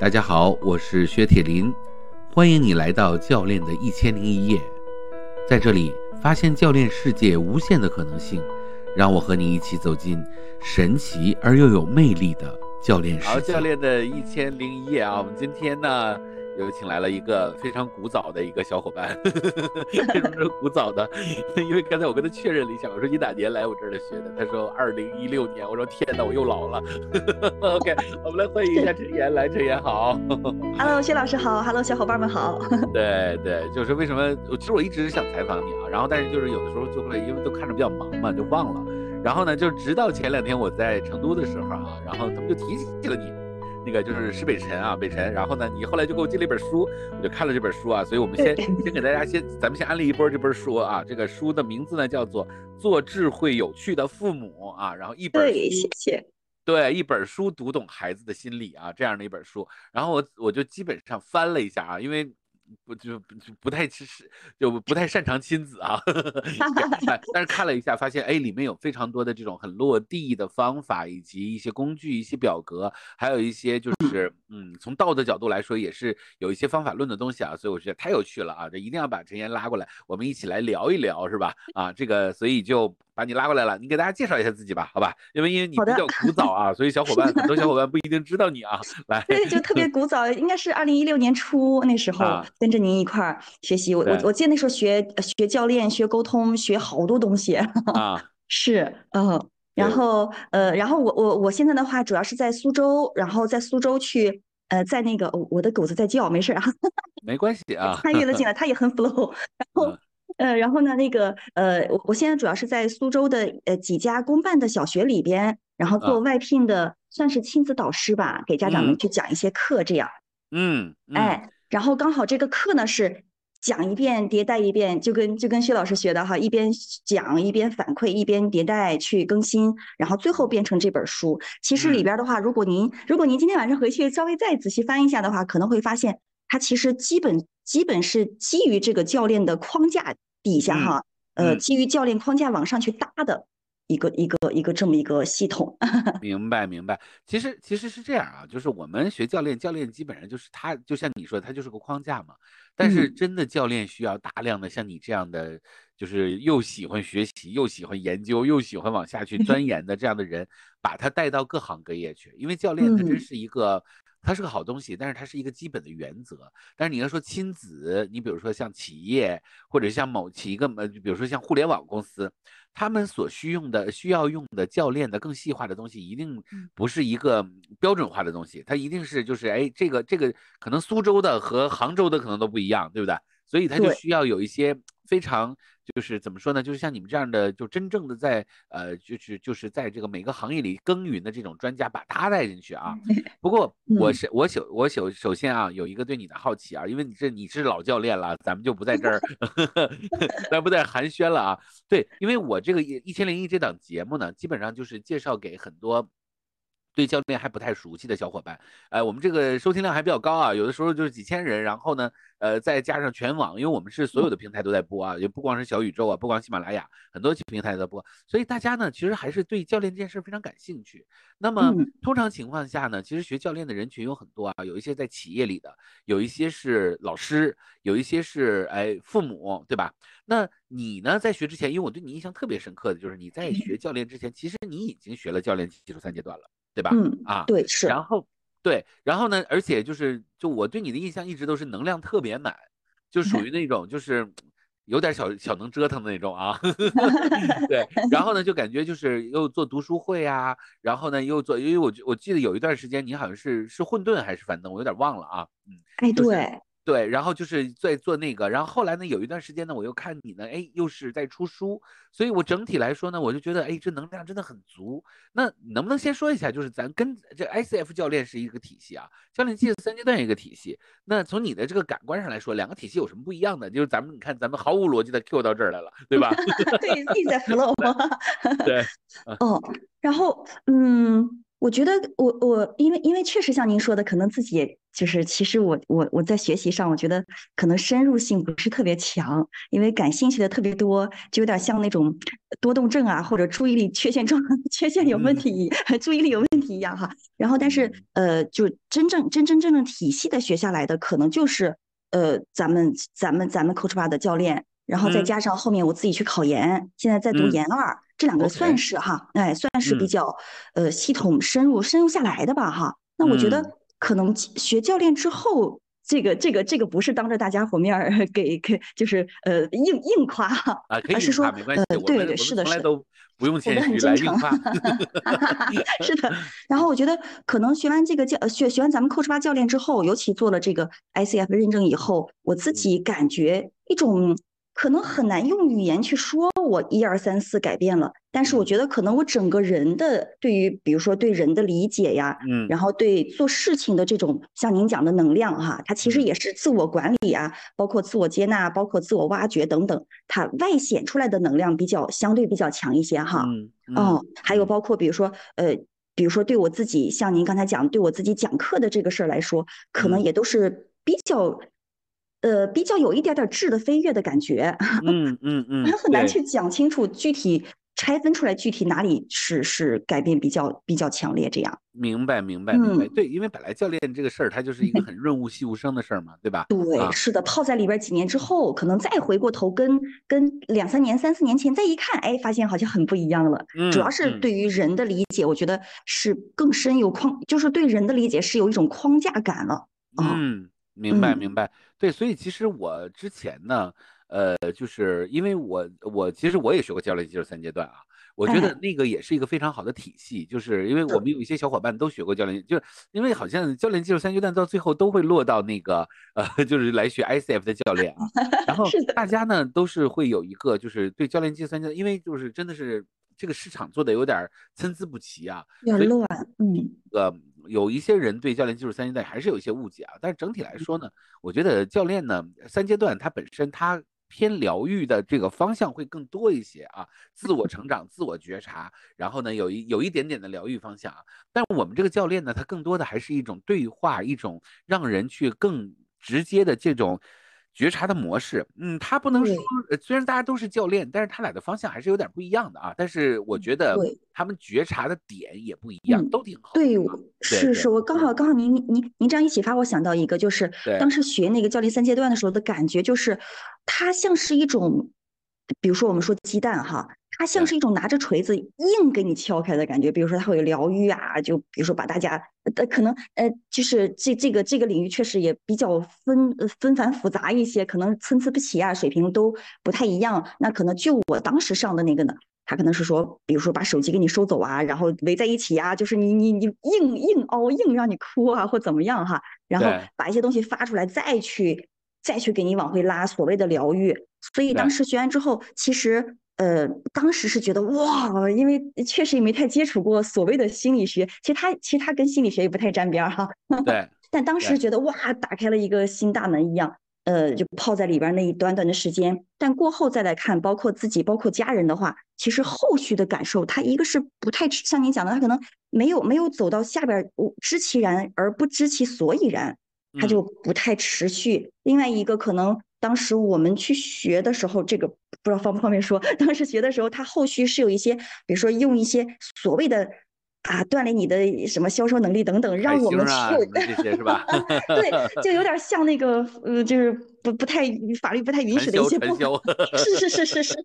[0.00, 1.74] 大家好，我是薛铁林，
[2.32, 4.60] 欢迎你来到教练的一千零一夜，
[5.48, 8.40] 在这里发现教练世界无限的可能性，
[8.96, 10.24] 让我和你一起走进
[10.60, 13.28] 神奇而又有魅力的教练世界。
[13.28, 16.16] 好，教练的一千零一夜啊，我们今天呢。
[16.58, 21.08] 又请来了一个非常古早的一个小伙伴，为什么是古早的？
[21.56, 24.32] 因为刚才我跟他确认了一下，我说你哪年来我这儿学的？
[24.36, 25.68] 他说二零一六年。
[25.68, 26.82] 我说天哪，我又老了。
[27.60, 30.18] OK，我们来欢迎一下陈岩，来，陈岩好。
[30.78, 31.62] Hello，薛老师好。
[31.62, 32.58] Hello，小伙伴们好。
[32.92, 34.34] 对对，就是为什么？
[34.58, 38.80] 其实我一直想采访你啊，然后但是就是有的时候就会因为都看着比较忙嘛，就忘了。
[39.22, 43.37] 然后呢，就直到前两天我在成都的时候啊，然后他们就提起了你。
[43.88, 45.32] 那个就是施北辰啊，北辰。
[45.32, 48.04] 然后呢，你后来就给我寄了一本书，我就看了这本书啊。
[48.04, 51.02] 所以我们先先给大家先，咱们先安利一波这本书啊。
[51.02, 52.46] 这个书的名字呢叫做
[52.78, 54.94] 《做智慧有趣的父母》啊。
[54.94, 56.22] 然后一本对，谢谢。
[56.66, 59.66] 对，一本书读懂孩子的心理啊，这样的一本书。
[59.90, 62.30] 然后我我就基本上翻了一下啊，因为。
[62.84, 66.00] 不就不不太其实就不太擅长亲子啊，
[67.32, 81.54] 但是看了一下，发现哎，里面有非常多的这种很落地的方法，以及一些工具、一些表格，还有一些就是嗯，从道德角度来说，也是有一些方法论的东西啊，所以我觉得太有趣了啊，这一定要把陈岩拉过来，我们一起来聊一聊，是吧？
[81.74, 82.94] 啊，这个所以就。
[83.18, 85.12] 把你拉过来了，你给大家介绍一下自己吧，好吧？
[85.34, 88.78] 因为因为你比较古早啊，所以小伙伴很多小伙伴不一定知道你啊。
[89.08, 93.94] 来，对，就特别 古早，应该是二零一六年初那时候跟着您一块儿学习。
[93.94, 97.66] 我我我记得那时候学学教练、学沟通、学好多东西啊。
[98.48, 106.62] 是，嗯，然后呃，然后我我我现在的话主要是在苏州，然后在苏州去呃，在那个我的狗子在叫，没事啊，
[107.22, 108.32] 没关系啊，参与了。
[108.32, 109.98] 进来，它也很 flow， 然后。
[110.36, 116.20] 呃，然后呢，那个呃，我我现在主要是在苏州的呃几家公办的小学里边，然后做。
[116.20, 120.08] 外聘的，算是亲子导师吧，给家长们去讲一些课，这样。
[120.52, 123.24] 嗯，哎，然后刚好这个课呢是
[123.60, 126.70] 讲一遍迭代一遍，就跟就跟薛老师学的哈，一边
[127.04, 131.40] 讲一边反馈，一边迭代去更新，然后最后变成这本书。
[131.62, 140.14] 其实里边的话，如果您如果您今天晚上回去稍微再仔细翻一下的话，可能会发现它其实基本基本是基于这个教练的框架。
[140.40, 141.02] 底下哈，
[141.34, 143.44] 呃，基于教练框架往上去搭的
[143.88, 145.76] 一个一个一个这么一个系统。
[146.22, 152.34] 明白明白，其实其实是这样啊，就是我们学教练，教练基本上就是他，就像你说，他就是个框架嘛。
[152.76, 155.60] 但是真的教练需要大量的像你这样的，
[155.96, 160.46] 就是又喜欢学习，又喜欢研究，又喜欢往下去钻 研的这样的人，
[160.80, 162.32] 把他带到各行各业去。
[162.38, 163.82] 因为教练他真是一个。
[164.20, 166.50] 它是个好东西，但是它是一个基本的原则。
[166.76, 172.30] 但是你要说亲子，你比如说像企业，或者像某企一个呃，比如说像互联网公司，
[172.74, 176.42] 他们所需用的、需要用的教练的更细化的东西，一定
[176.74, 177.46] 不是一个
[177.80, 178.62] 标准化的东西。
[178.66, 183.16] 它一定是就是哎，这个这个可能苏州的和杭州的可能都不一样，对不对？
[183.46, 184.76] 所以它就需要有一些
[185.06, 185.56] 非常。
[185.94, 186.62] 就是怎么说呢？
[186.62, 192.94] 就是像你们这样的，就真正的在呃，就是就是在这个每个行业里耕耘的这种专家，把他带进去啊。
[193.40, 199.20] 不过我是我首我首首先啊，有一个对你的好奇啊，因为你这你是老教练了，咱们就不在这儿，
[200.50, 201.58] 咱不再寒暄了啊。
[201.88, 206.08] 对，因为我这个一千零一这档节目呢，基本上就是介绍给很多。
[206.98, 208.58] 对教练还不太熟悉的小伙伴，
[208.90, 221.06] 呃，我们这个收听量还比较高啊，有的时候就是几千人，然后呢，呃，再加上全网，因为我们是所有的平台都在播啊，也不光是小宇宙啊，不光喜马拉雅，很多平台在播，所以大家呢，其实还是对教练这件事非常感兴趣。
[221.38, 221.72] 那么
[222.02, 225.72] 通常情况下呢，其实学教练的人群有很多啊，有一些在企业里的，
[226.04, 229.94] 有一些是老师，有一些是哎父母，对吧？
[230.24, 236.50] 那你呢，在学之前，因为我对你印象特别深刻的就是你在学教练之前，其实你已经学了教练基础三阶段了。
[236.78, 236.90] 对吧？
[236.92, 237.88] 嗯啊，对是。
[237.88, 238.24] 然后
[238.62, 239.44] 对，然后呢？
[239.48, 242.54] 而且就是，就我对你的印象一直都是能量特别满，
[243.10, 244.32] 就属于那种就是
[244.84, 246.56] 有点小小能折腾的那种啊。
[247.68, 255.48] 对， 然后呢，就感觉就是又做读书会啊，然后呢又做，因为我我记得有一段时间你好像是是混沌还是樊登，我有点忘了啊。
[255.66, 256.60] 嗯，哎对。
[256.88, 265.04] 对，然后就是在做那个，然后后来呢，有一段时间呢，我又看你呢，哎，又是在出书，所以我整体来说呢，我就觉得，哎，这能量真的很足。
[265.32, 270.78] 那能不能先说一下，就是咱跟这 ICF 教练是一个体系啊，教练技术三阶段一个体系。
[271.04, 273.68] 那从你的这个感官上来说，两个体系有什么不一样的？
[273.68, 276.30] 就是咱们你看，咱们毫无逻辑的 Q 到这儿来了，对吧？
[276.80, 277.74] 对，自己在 flow。
[278.64, 278.82] 对，
[279.40, 279.60] 哦，
[280.00, 281.44] 然后，嗯。
[281.58, 287.24] 我觉得我我因为因为确实像您说的，可能自己就是其实我我我在学习上，我觉得
[287.56, 292.16] 可能深入性不是特别强，因为感兴趣的特别多，就有点像那种
[292.60, 294.40] 多动症啊，或者注意力缺陷状
[294.70, 295.68] 缺陷有问题，
[296.00, 297.10] 注意力有问题题一样哈。
[297.36, 301.76] 然后但是呃，就真正真真正正体系的学下来的，可能就是
[302.10, 310.36] 呃咱们咱们咱们 Coach 吧的教练，然后再加上后面我自己去考研，现在在读研二，这两个算是哈，哎，算是比较
[310.74, 312.96] 呃系统深入深入下来的吧哈。
[313.16, 315.80] 那我觉得可能学教练之后。
[316.10, 322.88] 这个这个这个不是当着大家伙面儿给给就是呃硬硬夸哈，而是说呃对对是的是的，
[323.36, 324.50] 不用谦虚来硬夸，
[326.00, 326.32] 是的。
[326.66, 334.34] 然后我觉得可能学完这个教学学完咱们 Coach 八教练之后，尤其做了这个 ICF 认证以后，我自己感觉一种。
[334.80, 353.44] 可能很难用语言去说，我一二三四改变了，但是我觉得可能我整个人的对于，比如说对人的理解呀，嗯，然后对做事情的这种像您讲的能量哈，它其实也是自我管理啊，包括自我接纳，包括自我挖掘等等，它外显出来的能量比较相对比较强一些哈，
[353.96, 355.74] 哦，还有包括比如说呃，
[356.14, 361.58] 比如说对我自己，像您刚才讲对我自己讲课的这个事儿来说，可能也都是比较。
[362.40, 367.64] 呃，比较有一点点质的飞跃的感觉， 嗯嗯嗯，很难去讲清楚具体
[367.96, 371.78] 拆分出来具体哪里是是改变比较比较强烈这样。
[371.90, 376.66] 明白明白明白，对，因为本来教练这个事儿，它就是一个很润物细无声的事儿嘛，对吧？
[376.68, 383.66] 对，是的，泡在里边几年之后，可能再回过头跟跟两三年、三四年前再一看，哎，发现好像很不一样了。
[383.90, 389.88] 主要是对于人的理解，我觉得是更深有框，就是对人的理解是有一种框架感了。
[390.22, 390.70] 嗯。
[391.00, 393.92] 明白明白，对，所以其实我之前呢，
[394.28, 397.94] 呃，就是因为我我其实我也学过教练技术三阶段啊，
[398.36, 408.22] 我觉得那个也是一个非常好的体系，就是因为我们有一些小伙伴都学过教练，就是因为好像教练技术三阶段到最后都会落到那个呃， 就是来学 ICF 的教练啊，
[408.66, 408.84] 然后
[409.14, 413.04] 大家呢都是会有一个就是对教练技术三阶段，因为就是真的是
[413.36, 416.26] 这个市场做的有点参差不齐啊，有点乱，
[416.58, 417.34] 嗯，呃。
[417.68, 421.08] 有一些人对教练技术三阶段还是有一些误解啊，但是整体来说呢，
[421.40, 431.18] 我觉得教练呢三阶段它本身它偏疗愈的这个方向会更多一些啊，自我成长、自我觉察，然后呢有一有一点点的疗愈方向啊，
[431.52, 437.20] 但我们这个教练呢，他更多的还是一种对话，一种让人去更直接的这种。
[437.74, 439.54] 觉察的模式，嗯，他不能说，
[440.02, 442.92] 虽然大家都是教练，但是他俩的方向还是有点不一样的啊。
[442.96, 443.96] 但是我觉得
[444.32, 446.72] 他们觉察的点也不一样，都挺好。
[446.74, 446.96] 对，
[447.40, 453.38] 是是，我刚好刚好您您您这样一启发，我想到一个，就是当时学那个教练三阶段的时候的感觉，就是
[453.86, 455.10] 它像是一种，
[455.80, 457.08] 比如说我们说鸡蛋哈。
[457.38, 469.54] 它像是一种拿着锤子硬给你敲开的感觉，比如说它会有疗愈啊，就比如说把大家呃可能呃就是这这个这个领域确实也比较纷纷繁复杂一些，可能参差不齐啊，水平都
[469.84, 470.44] 不太一样。
[470.58, 479.86] 那可能就我当时上的那个呢，他可能是说，比如说把手机给你收走啊，然后围在一起啊，就是你你你硬硬凹硬让你哭啊或怎么样哈，然后
[480.16, 481.88] 把一些东西发出来，再去
[482.20, 484.12] 再去给你往回拉，所谓的疗愈。
[484.54, 486.36] 所以当时学完之后，其实。
[486.58, 493.48] 呃，当时是觉得哇，因为确实也没太接触过所谓的心理学，其实它其实它跟心理学也不太沾边儿哈。
[493.86, 494.08] 对。
[494.30, 496.92] 但当时觉得哇，打开了一个新大门一样，
[497.24, 499.44] 呃，就泡在里边那一短短的时间。
[499.56, 505.58] 但过后再来看，包括自己，包括家人的话，其实后续的感受，他一个是不太像您讲的，他可能
[505.90, 507.24] 没有没有走到下边，
[507.62, 509.74] 知其然而不知其所以然，
[510.20, 511.70] 他就不太持续。
[511.84, 512.76] 另外一个可能。
[513.00, 515.14] 当时我们去学的时候，这个不
[515.44, 516.18] 知道方不方便说。
[516.38, 518.14] 当时学的时候，他后续是有一些，
[518.46, 519.26] 比如说用一些
[519.56, 520.08] 所谓的
[520.62, 523.32] 啊锻炼你的什么销售能力等等，让我们去
[523.72, 524.44] 这些是吧？
[524.94, 527.12] 对，就有点像那个呃，就是
[527.42, 527.84] 不不太
[528.20, 529.48] 法律不太允许的一些部分。
[529.96, 530.82] 是是是是是是，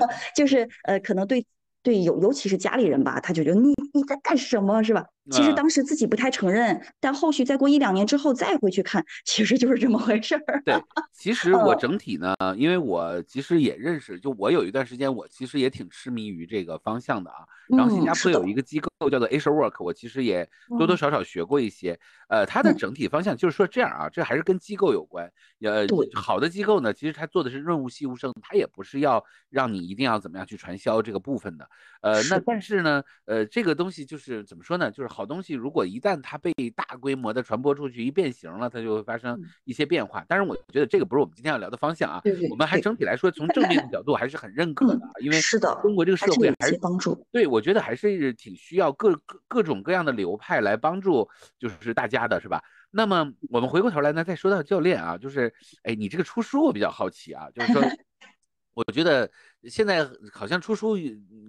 [0.36, 1.44] 就是呃，可能对。
[1.82, 5.06] 对，尤尤其是家里人吧，他就觉得你你在干什么，是吧？
[5.30, 10.62] 其实当时自己不太承认，但后续再过一两年之后再回去看， 其实就是这么回事儿。
[10.64, 10.74] 对，
[11.12, 17.38] 其实我整体呢，因为我其实也认识，就我有一段时间，我其实也挺痴迷于这个方向的啊。
[17.68, 21.98] 然后新加坡有一个机构叫做 Asia Work，我其实也多多少少学过一些。
[22.28, 25.28] 呃，它的整体方向就是说这样啊，这还是跟机构有关。
[25.62, 31.68] 呃，好的机构呢，其实它做的是润物细无声，它也不是要让你一定要怎么样去传销这个部分的。
[32.02, 34.90] 呃，那但是呢，呃，这个东西就是怎么说呢？
[34.90, 40.22] 就是好东西，如果一旦它被大规模的传播出去，一变形了，它就会发生一些变化。
[40.28, 42.20] 但是，我觉得这个不是我们今天要聊的方向啊。
[42.50, 47.26] 我们还整体来说，从正面的角度还是很认可的，因为是的，中国这个社会还是帮助。
[47.32, 51.26] 对，我觉得还是挺需要各各各种各样的流派来帮助，
[51.58, 52.62] 就是大家的，是吧？
[52.90, 55.50] 那么我们回过头来呢，再说到教练啊，就是，
[55.84, 57.82] 哎，你这个出书我比较好奇啊，就是说。
[58.76, 59.30] 我觉得
[59.64, 60.98] 现在好像出书，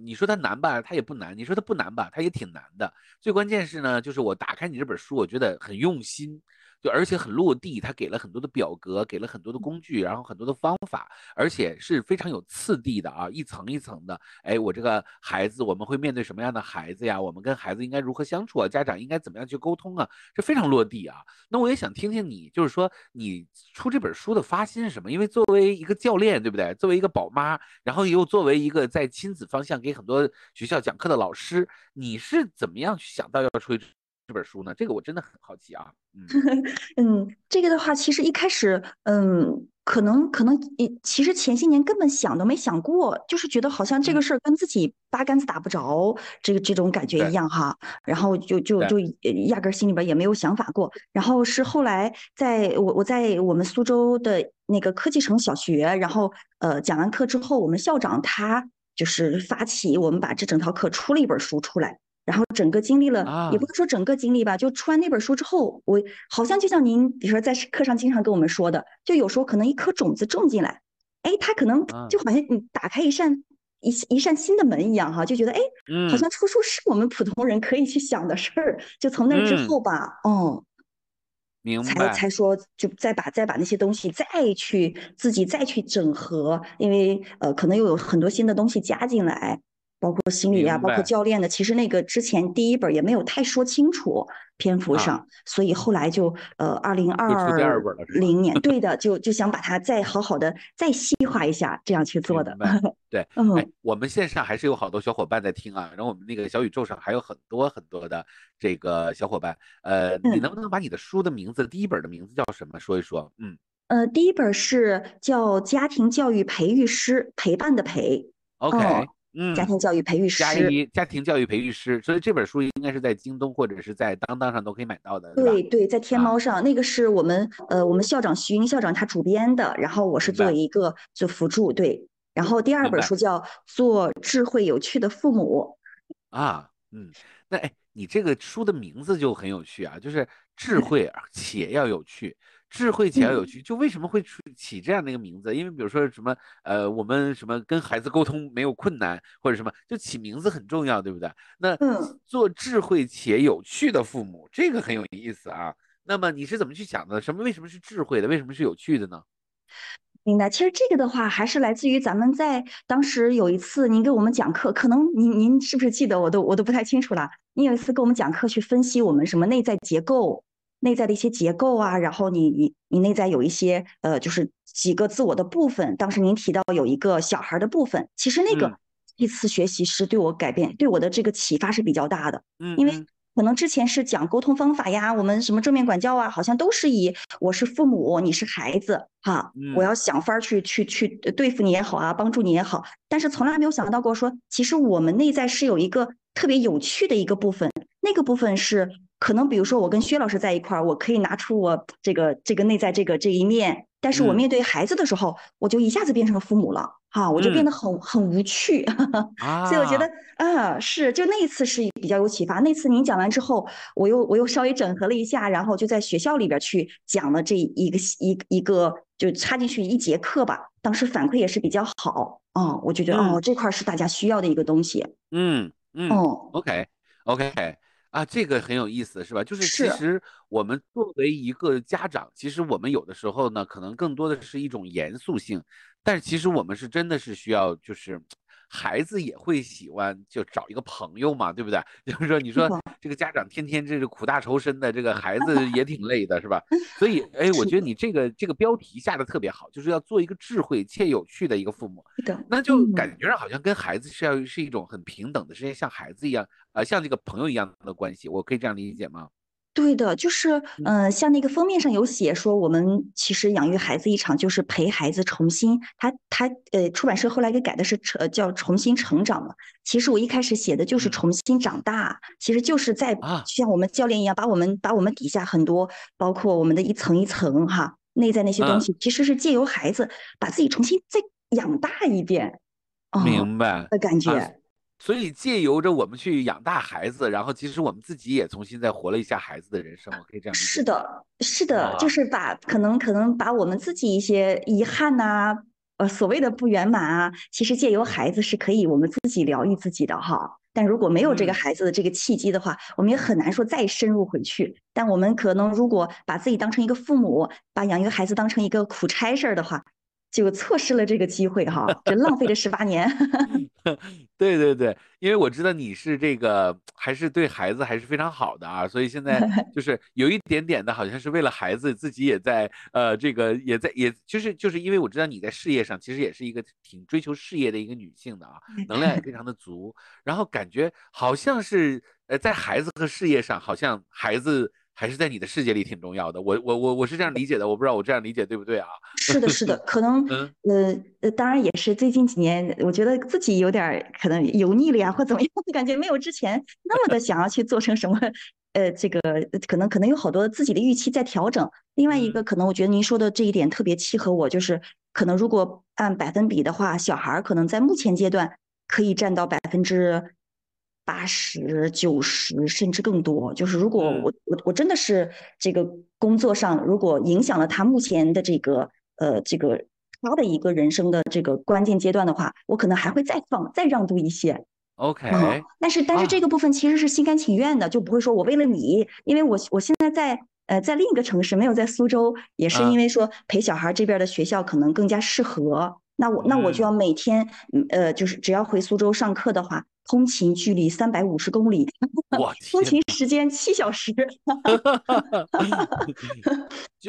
[0.02, 2.90] 你说它难吧，它也不难；你说它不难吧，它也挺难的。
[3.20, 6.40] 最关键是呢，就是我打开你这本书，我觉得很用心。
[6.80, 14.20] 就而且很落地，他给了很多的表格，给了很多的工具，然后很多的方法，而且是非常有次第的啊，一层一层的。
[14.42, 17.20] 哎，我这个孩子，我们会面对什么样的孩子呀？
[17.20, 18.68] 我们跟孩子应该如何相处啊？
[18.68, 20.08] 家长应该怎么样去沟通啊？
[20.34, 21.16] 这非常落地啊。
[21.48, 25.10] 那我也想听听你，就是说你出这本书的发心是什么？
[25.10, 26.74] 因为作为一个教练，对不对？
[26.74, 33.76] 作为一个宝妈，然后又作为一个在亲子方向给很多学校讲课的老师，你是怎么样去想到要出？
[34.28, 35.90] 这本书呢，这个我真的很好奇啊。
[36.96, 40.54] 嗯， 这个的话，其实一开始，嗯，可能可能，
[41.02, 47.74] 其实前些年根本想都没想过，就是觉得好像这个事儿跟自己八竿子打不着，这个这种感觉一样哈。
[48.04, 48.98] 然后就就就
[49.46, 50.92] 压根心里边也没有想法过。
[51.10, 61.98] 然后是后来在我我在我们苏州的那个科技城小学，然后呃讲完课之后，我们校长他就是发起我们把这整套课出了一本书出来。
[62.28, 70.82] 然后整个经历了，也不能说整个经历吧，就出完那本书之后，我好像就像您，比如说在课上经常跟我们说的，就有时候可能一颗种子种进来，
[71.22, 73.42] 哎，它可能就好像你打开一扇
[73.80, 75.58] 一一扇新的门一样哈，就觉得哎，
[76.10, 78.78] 好像出书是我们普通人可以去想的事儿。
[79.00, 80.62] 就从那之后吧，哦，
[81.62, 89.58] 明白，才才说就再把再把那些东西再去自己再去整合，因为呃，可能又有很多新的东西加进来。
[90.00, 94.26] 包括心理呀，包括教练的，其实那个之前第一本也没有太说清楚
[94.56, 97.28] 篇幅上，所以后来就呃，二零二
[98.08, 102.56] 零年， 对的，就就想把它再好好的再细化一下，这样去做的。
[103.10, 108.24] 对， 嗯，我们线上还是有好多小伙伴在听啊，然后我们那个小宇宙上还有很多很多的
[108.58, 113.32] 这个小伙伴，呃，你能不能把你的书的名字，第一本的名字叫什么说一说？
[113.38, 118.30] 嗯，呃，第一本是叫《家庭教育培育师》，陪伴的陪。
[118.58, 119.08] OK。
[119.34, 120.42] 嗯，家庭教育培育师，
[120.92, 132.08] 家庭教育培育师，所以这本书应该是在京东或者是在当当上都可以买到的，对对，在天猫上，那个是我们呃我们校长徐云校长他主编的，然后我是作为一个就辅助，对。
[132.34, 135.76] 然后第二本书叫做智慧有趣的父母，
[136.30, 137.10] 啊，嗯，
[137.48, 142.36] 那哎，你这个书的名字就很有趣啊，就是智慧且要有趣。
[142.70, 144.22] 智慧且要有趣，就为什么会
[144.56, 145.54] 起这样的一个名字？
[145.54, 151.30] 因为比如说什么，呃，我们什么跟孩子沟通没有困难，或者什么，就起名字很重要，对不对？
[151.58, 151.76] 那
[152.26, 155.74] 做智慧且有趣的父母，这个很有意思啊。
[156.04, 157.20] 那么你是怎么去想的？
[157.20, 158.28] 什么为什么是智慧的？
[158.28, 159.22] 为什么是有趣的呢？
[160.24, 160.50] 明白。
[160.50, 166.20] 其实这个的话，还是来自于咱们在当时有一次您给我们讲课，可能您您是不是记得？
[166.20, 167.30] 我都我都不太清楚了。
[167.54, 170.44] 您有一次给我们讲课，去分析我们什么内在结构。
[170.80, 175.96] 内在的一些结构啊，然后你你你内在有一些呃，就是几个自我的部分。
[175.96, 178.72] 当时您提到有一个小孩的部分，其实那个
[179.16, 182.42] 一次学习是对我改变，对我的这个启发是比较大的。
[182.60, 182.92] 嗯，因为
[183.34, 197.68] 可能之前是讲沟通方法呀，我们什么正面管教啊，好像都是以我是父母，你是孩子，哈，我要想法去去去对付你也好啊，帮助你也好，但是从来没有想到过说，其实我们内在是有一个特别有趣的一个部分，
[198.00, 198.88] 那个部分是。
[199.18, 208.86] 可能比如说我跟薛老师在一块儿，我可以拿出我这个这个内在这个这一面，但是我面对孩子的时候，我就一下子变成了父母了，哈，我就变得很很无趣，
[209.68, 212.60] 所以我觉得啊是，就那一次是比较有启发。
[212.60, 226.86] 那次您讲完之后，我又我又稍微整合了一下，然后就在学校里边去讲了这一个一一个就插进去一节课吧，当时反馈也是比较好，嗯，我就觉得哦这块是大家需要的一个东西，嗯嗯哦，OK
[227.24, 227.52] OK。
[228.10, 229.44] 啊，这个很有意思，是吧？
[229.44, 235.62] 就是其实我们作为一个家长，其实我们有的时候呢，可能更多的是一种严肃性，
[236.02, 238.20] 但是其实我们是真的是需要，就是。
[238.68, 241.80] 孩子也会喜欢，就找一个朋友嘛，对不对？
[242.06, 242.68] 就是说，你说
[243.00, 246.62] 这个家长天天这个苦大仇深的，这个孩 子也挺累的，是吧？
[246.98, 252.04] 所以，哎，我觉得你这个这个标题下的特别好，就是要做一个智慧且有趣的一个父母。
[252.48, 258.28] 那就感觉上好像跟孩子是要是一种很平等的，是像孩子一样，呃，像这个朋友一样的关系。
[258.28, 259.28] 我可以这样理解吗？
[259.78, 269.54] 对的，就是，嗯，像那个封面上有写说，我们其实养育孩子一场，就是陪孩子重新，他他呃，出版社后来给改的是成叫重新成长嘛。
[269.84, 273.16] 其实我一开始写的就是重新长大，其实就是在
[273.46, 281.20] 像我们教练一样，把我们把我们底下很多，包括我们的一层一层哈，内在那些东西，其实是借由孩子把自己重新再
[281.50, 282.58] 养大一遍，
[283.24, 284.56] 明白的感觉。
[284.98, 290.64] 所以借由着我们去养大孩子，然后其实我们自己也重新再活了一下孩子的人生，我可以这样理解。
[290.64, 295.56] 是的，是的，就是把可能可能把我们自己一些遗憾呐，
[295.98, 300.58] 呃所谓的不圆满啊，其实借由孩子是可以我们自己疗愈自己的哈。
[300.74, 304.76] 但如果没有这个孩子的这个契机的话，我们也很难说再深入回去。
[304.92, 309.84] 但我们可能如果把自己当成一个父母，把养一个孩子当成一个苦差事儿的话。
[310.30, 313.08] 就错失了这个机会哈，这浪费了十八年。
[314.36, 319.40] 对 对对，因为我知道你是这个还是对孩子还是非常好的啊，所以现在
[319.74, 328.52] 就是有一点点的好像是为了孩子，自己也在呃这个也在也就是就是因为我知道你在事业上其实也是一个挺追求事业的一个女性的啊，
[328.88, 329.94] 能量也非常的足，
[330.24, 334.72] 然后感觉好像是呃在孩子和事业上好像孩子。
[334.98, 338.88] 还是在你的世界里挺重要的，我我我我是这样理解的，我不知道我这样理解对不对啊？
[339.16, 340.26] 是的，是的，可能
[340.64, 348.18] 呃呃，当然也是最近几年，我觉得自己有点可能油腻了呀，或怎么样， 感觉没有之前那么的想要去做成什么，
[348.72, 349.20] 呃，这个
[349.68, 351.70] 可能可能有好多自己的预期在调整。
[351.94, 354.80] 另外一个可能，我觉得您说的这一点特别契合我，就是
[355.12, 358.52] 可能如果按百分比的话，小孩可能在目前阶段
[358.88, 360.34] 可以占到百分之。
[361.08, 369.86] 八十九十甚至更多，就是如果我我我真的是这个工作上，如果影响了他目前的这个呃这个
[370.20, 374.62] 他的一个人生的这个关键阶段的话，我可能还会再放再让渡一些。
[374.96, 375.30] OK，
[375.80, 385.96] 但是但是这个部分其实是心甘情愿的，就不会说我为了你，因为我我现在在呃在另一个城市，没有在苏州，也是因为说陪小孩这边的学校可能更加适合。
[386.16, 387.48] 那我那我就要每天
[387.88, 389.86] 呃就是只要回苏州上课的话。
[390.08, 391.86] 通勤距离三百五十公里，
[392.72, 394.12] 通勤时间七小时。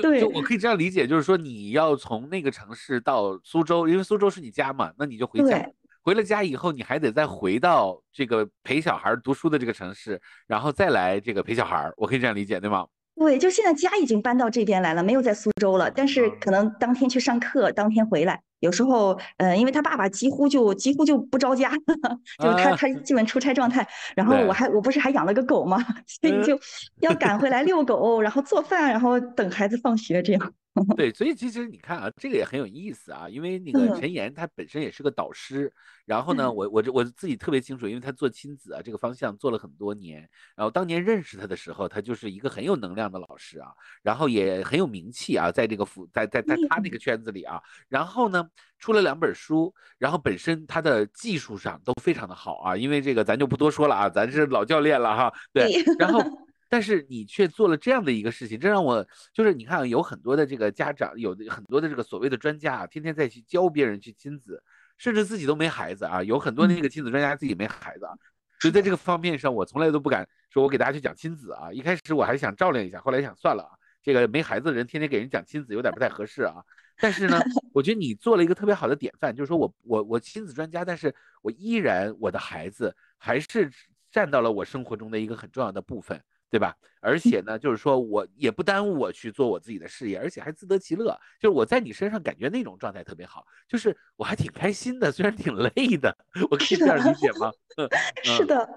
[0.02, 5.66] 对，我可以这样理解，就是说你要从那个城市到苏州，因为苏州是你家嘛，那你就回家。
[6.02, 11.92] 回了家以后，你还得再回到这个陪小孩读书的这个城市，然后再来这个陪小孩。
[11.98, 12.86] 我可以这样理解，对吗？
[13.20, 18.40] 对，就现在家已经搬到这边来了，没有在苏州了，但是可能当天去上课，当天回来。
[18.62, 21.70] 有时候，呃，因为他爸爸几乎就几乎就不着家，
[22.42, 23.86] 就是他他基本出差状态。
[24.16, 25.78] 然后我还我不是还养了个狗嘛？
[26.08, 26.58] 所以就
[27.02, 30.54] 要赶回来遛狗，然后做饭，然后等孩子放学这样。
[30.96, 35.72] 对，所以其实你看啊，这个也很有意思啊，因为那个陈岩他本身也是个导师，
[36.06, 56.22] 然后呢，我我我自己特别清楚，因为他做亲子啊这个方向做了很多年，然后当年认识他的时候，他就是一个很有能量的老师啊，然后也很有名气啊，在这个辅在在在他那个圈子里啊，然后呢出了两本书，然后本身他的技术上都非常的好啊，因为这个咱就不多说了啊，咱是老教练了哈，对，然后。
[56.70, 64.64] 但是你却做了这样的一个事情，这让我就是你看，有很多的这个家长，有的很多的这个所谓的专家啊，天天在去教别人去亲子，
[64.98, 68.14] 甚至自己都没孩子啊，有很多那个亲子专家自己没孩子啊，
[68.60, 71.74] 所以在这个方面上，我从来都不敢说我给大家去讲亲子啊。
[71.74, 73.72] 一开始我还想照亮一下，后来想算了啊，
[74.04, 76.64] 这个没孩子的人天天给人讲亲子有点不太合适啊。
[77.02, 77.40] 但是呢，
[77.74, 83.72] 我觉得你做了一个特别好的典范，就是说我我我亲子专家，但是我依然我的孩子还是
[84.12, 86.22] 占到了我生活中的一个很重要的部分。
[86.50, 86.76] 对吧？
[87.02, 91.18] 而且呢，就是说我也不耽误我去做我自己的事业，而且还自得其乐。
[91.40, 96.18] 就是我在你身上感觉那种状态特别好，就是我还挺开心的，虽然挺累的。
[96.50, 97.52] 我可以这样理解吗？
[98.24, 98.68] 是的，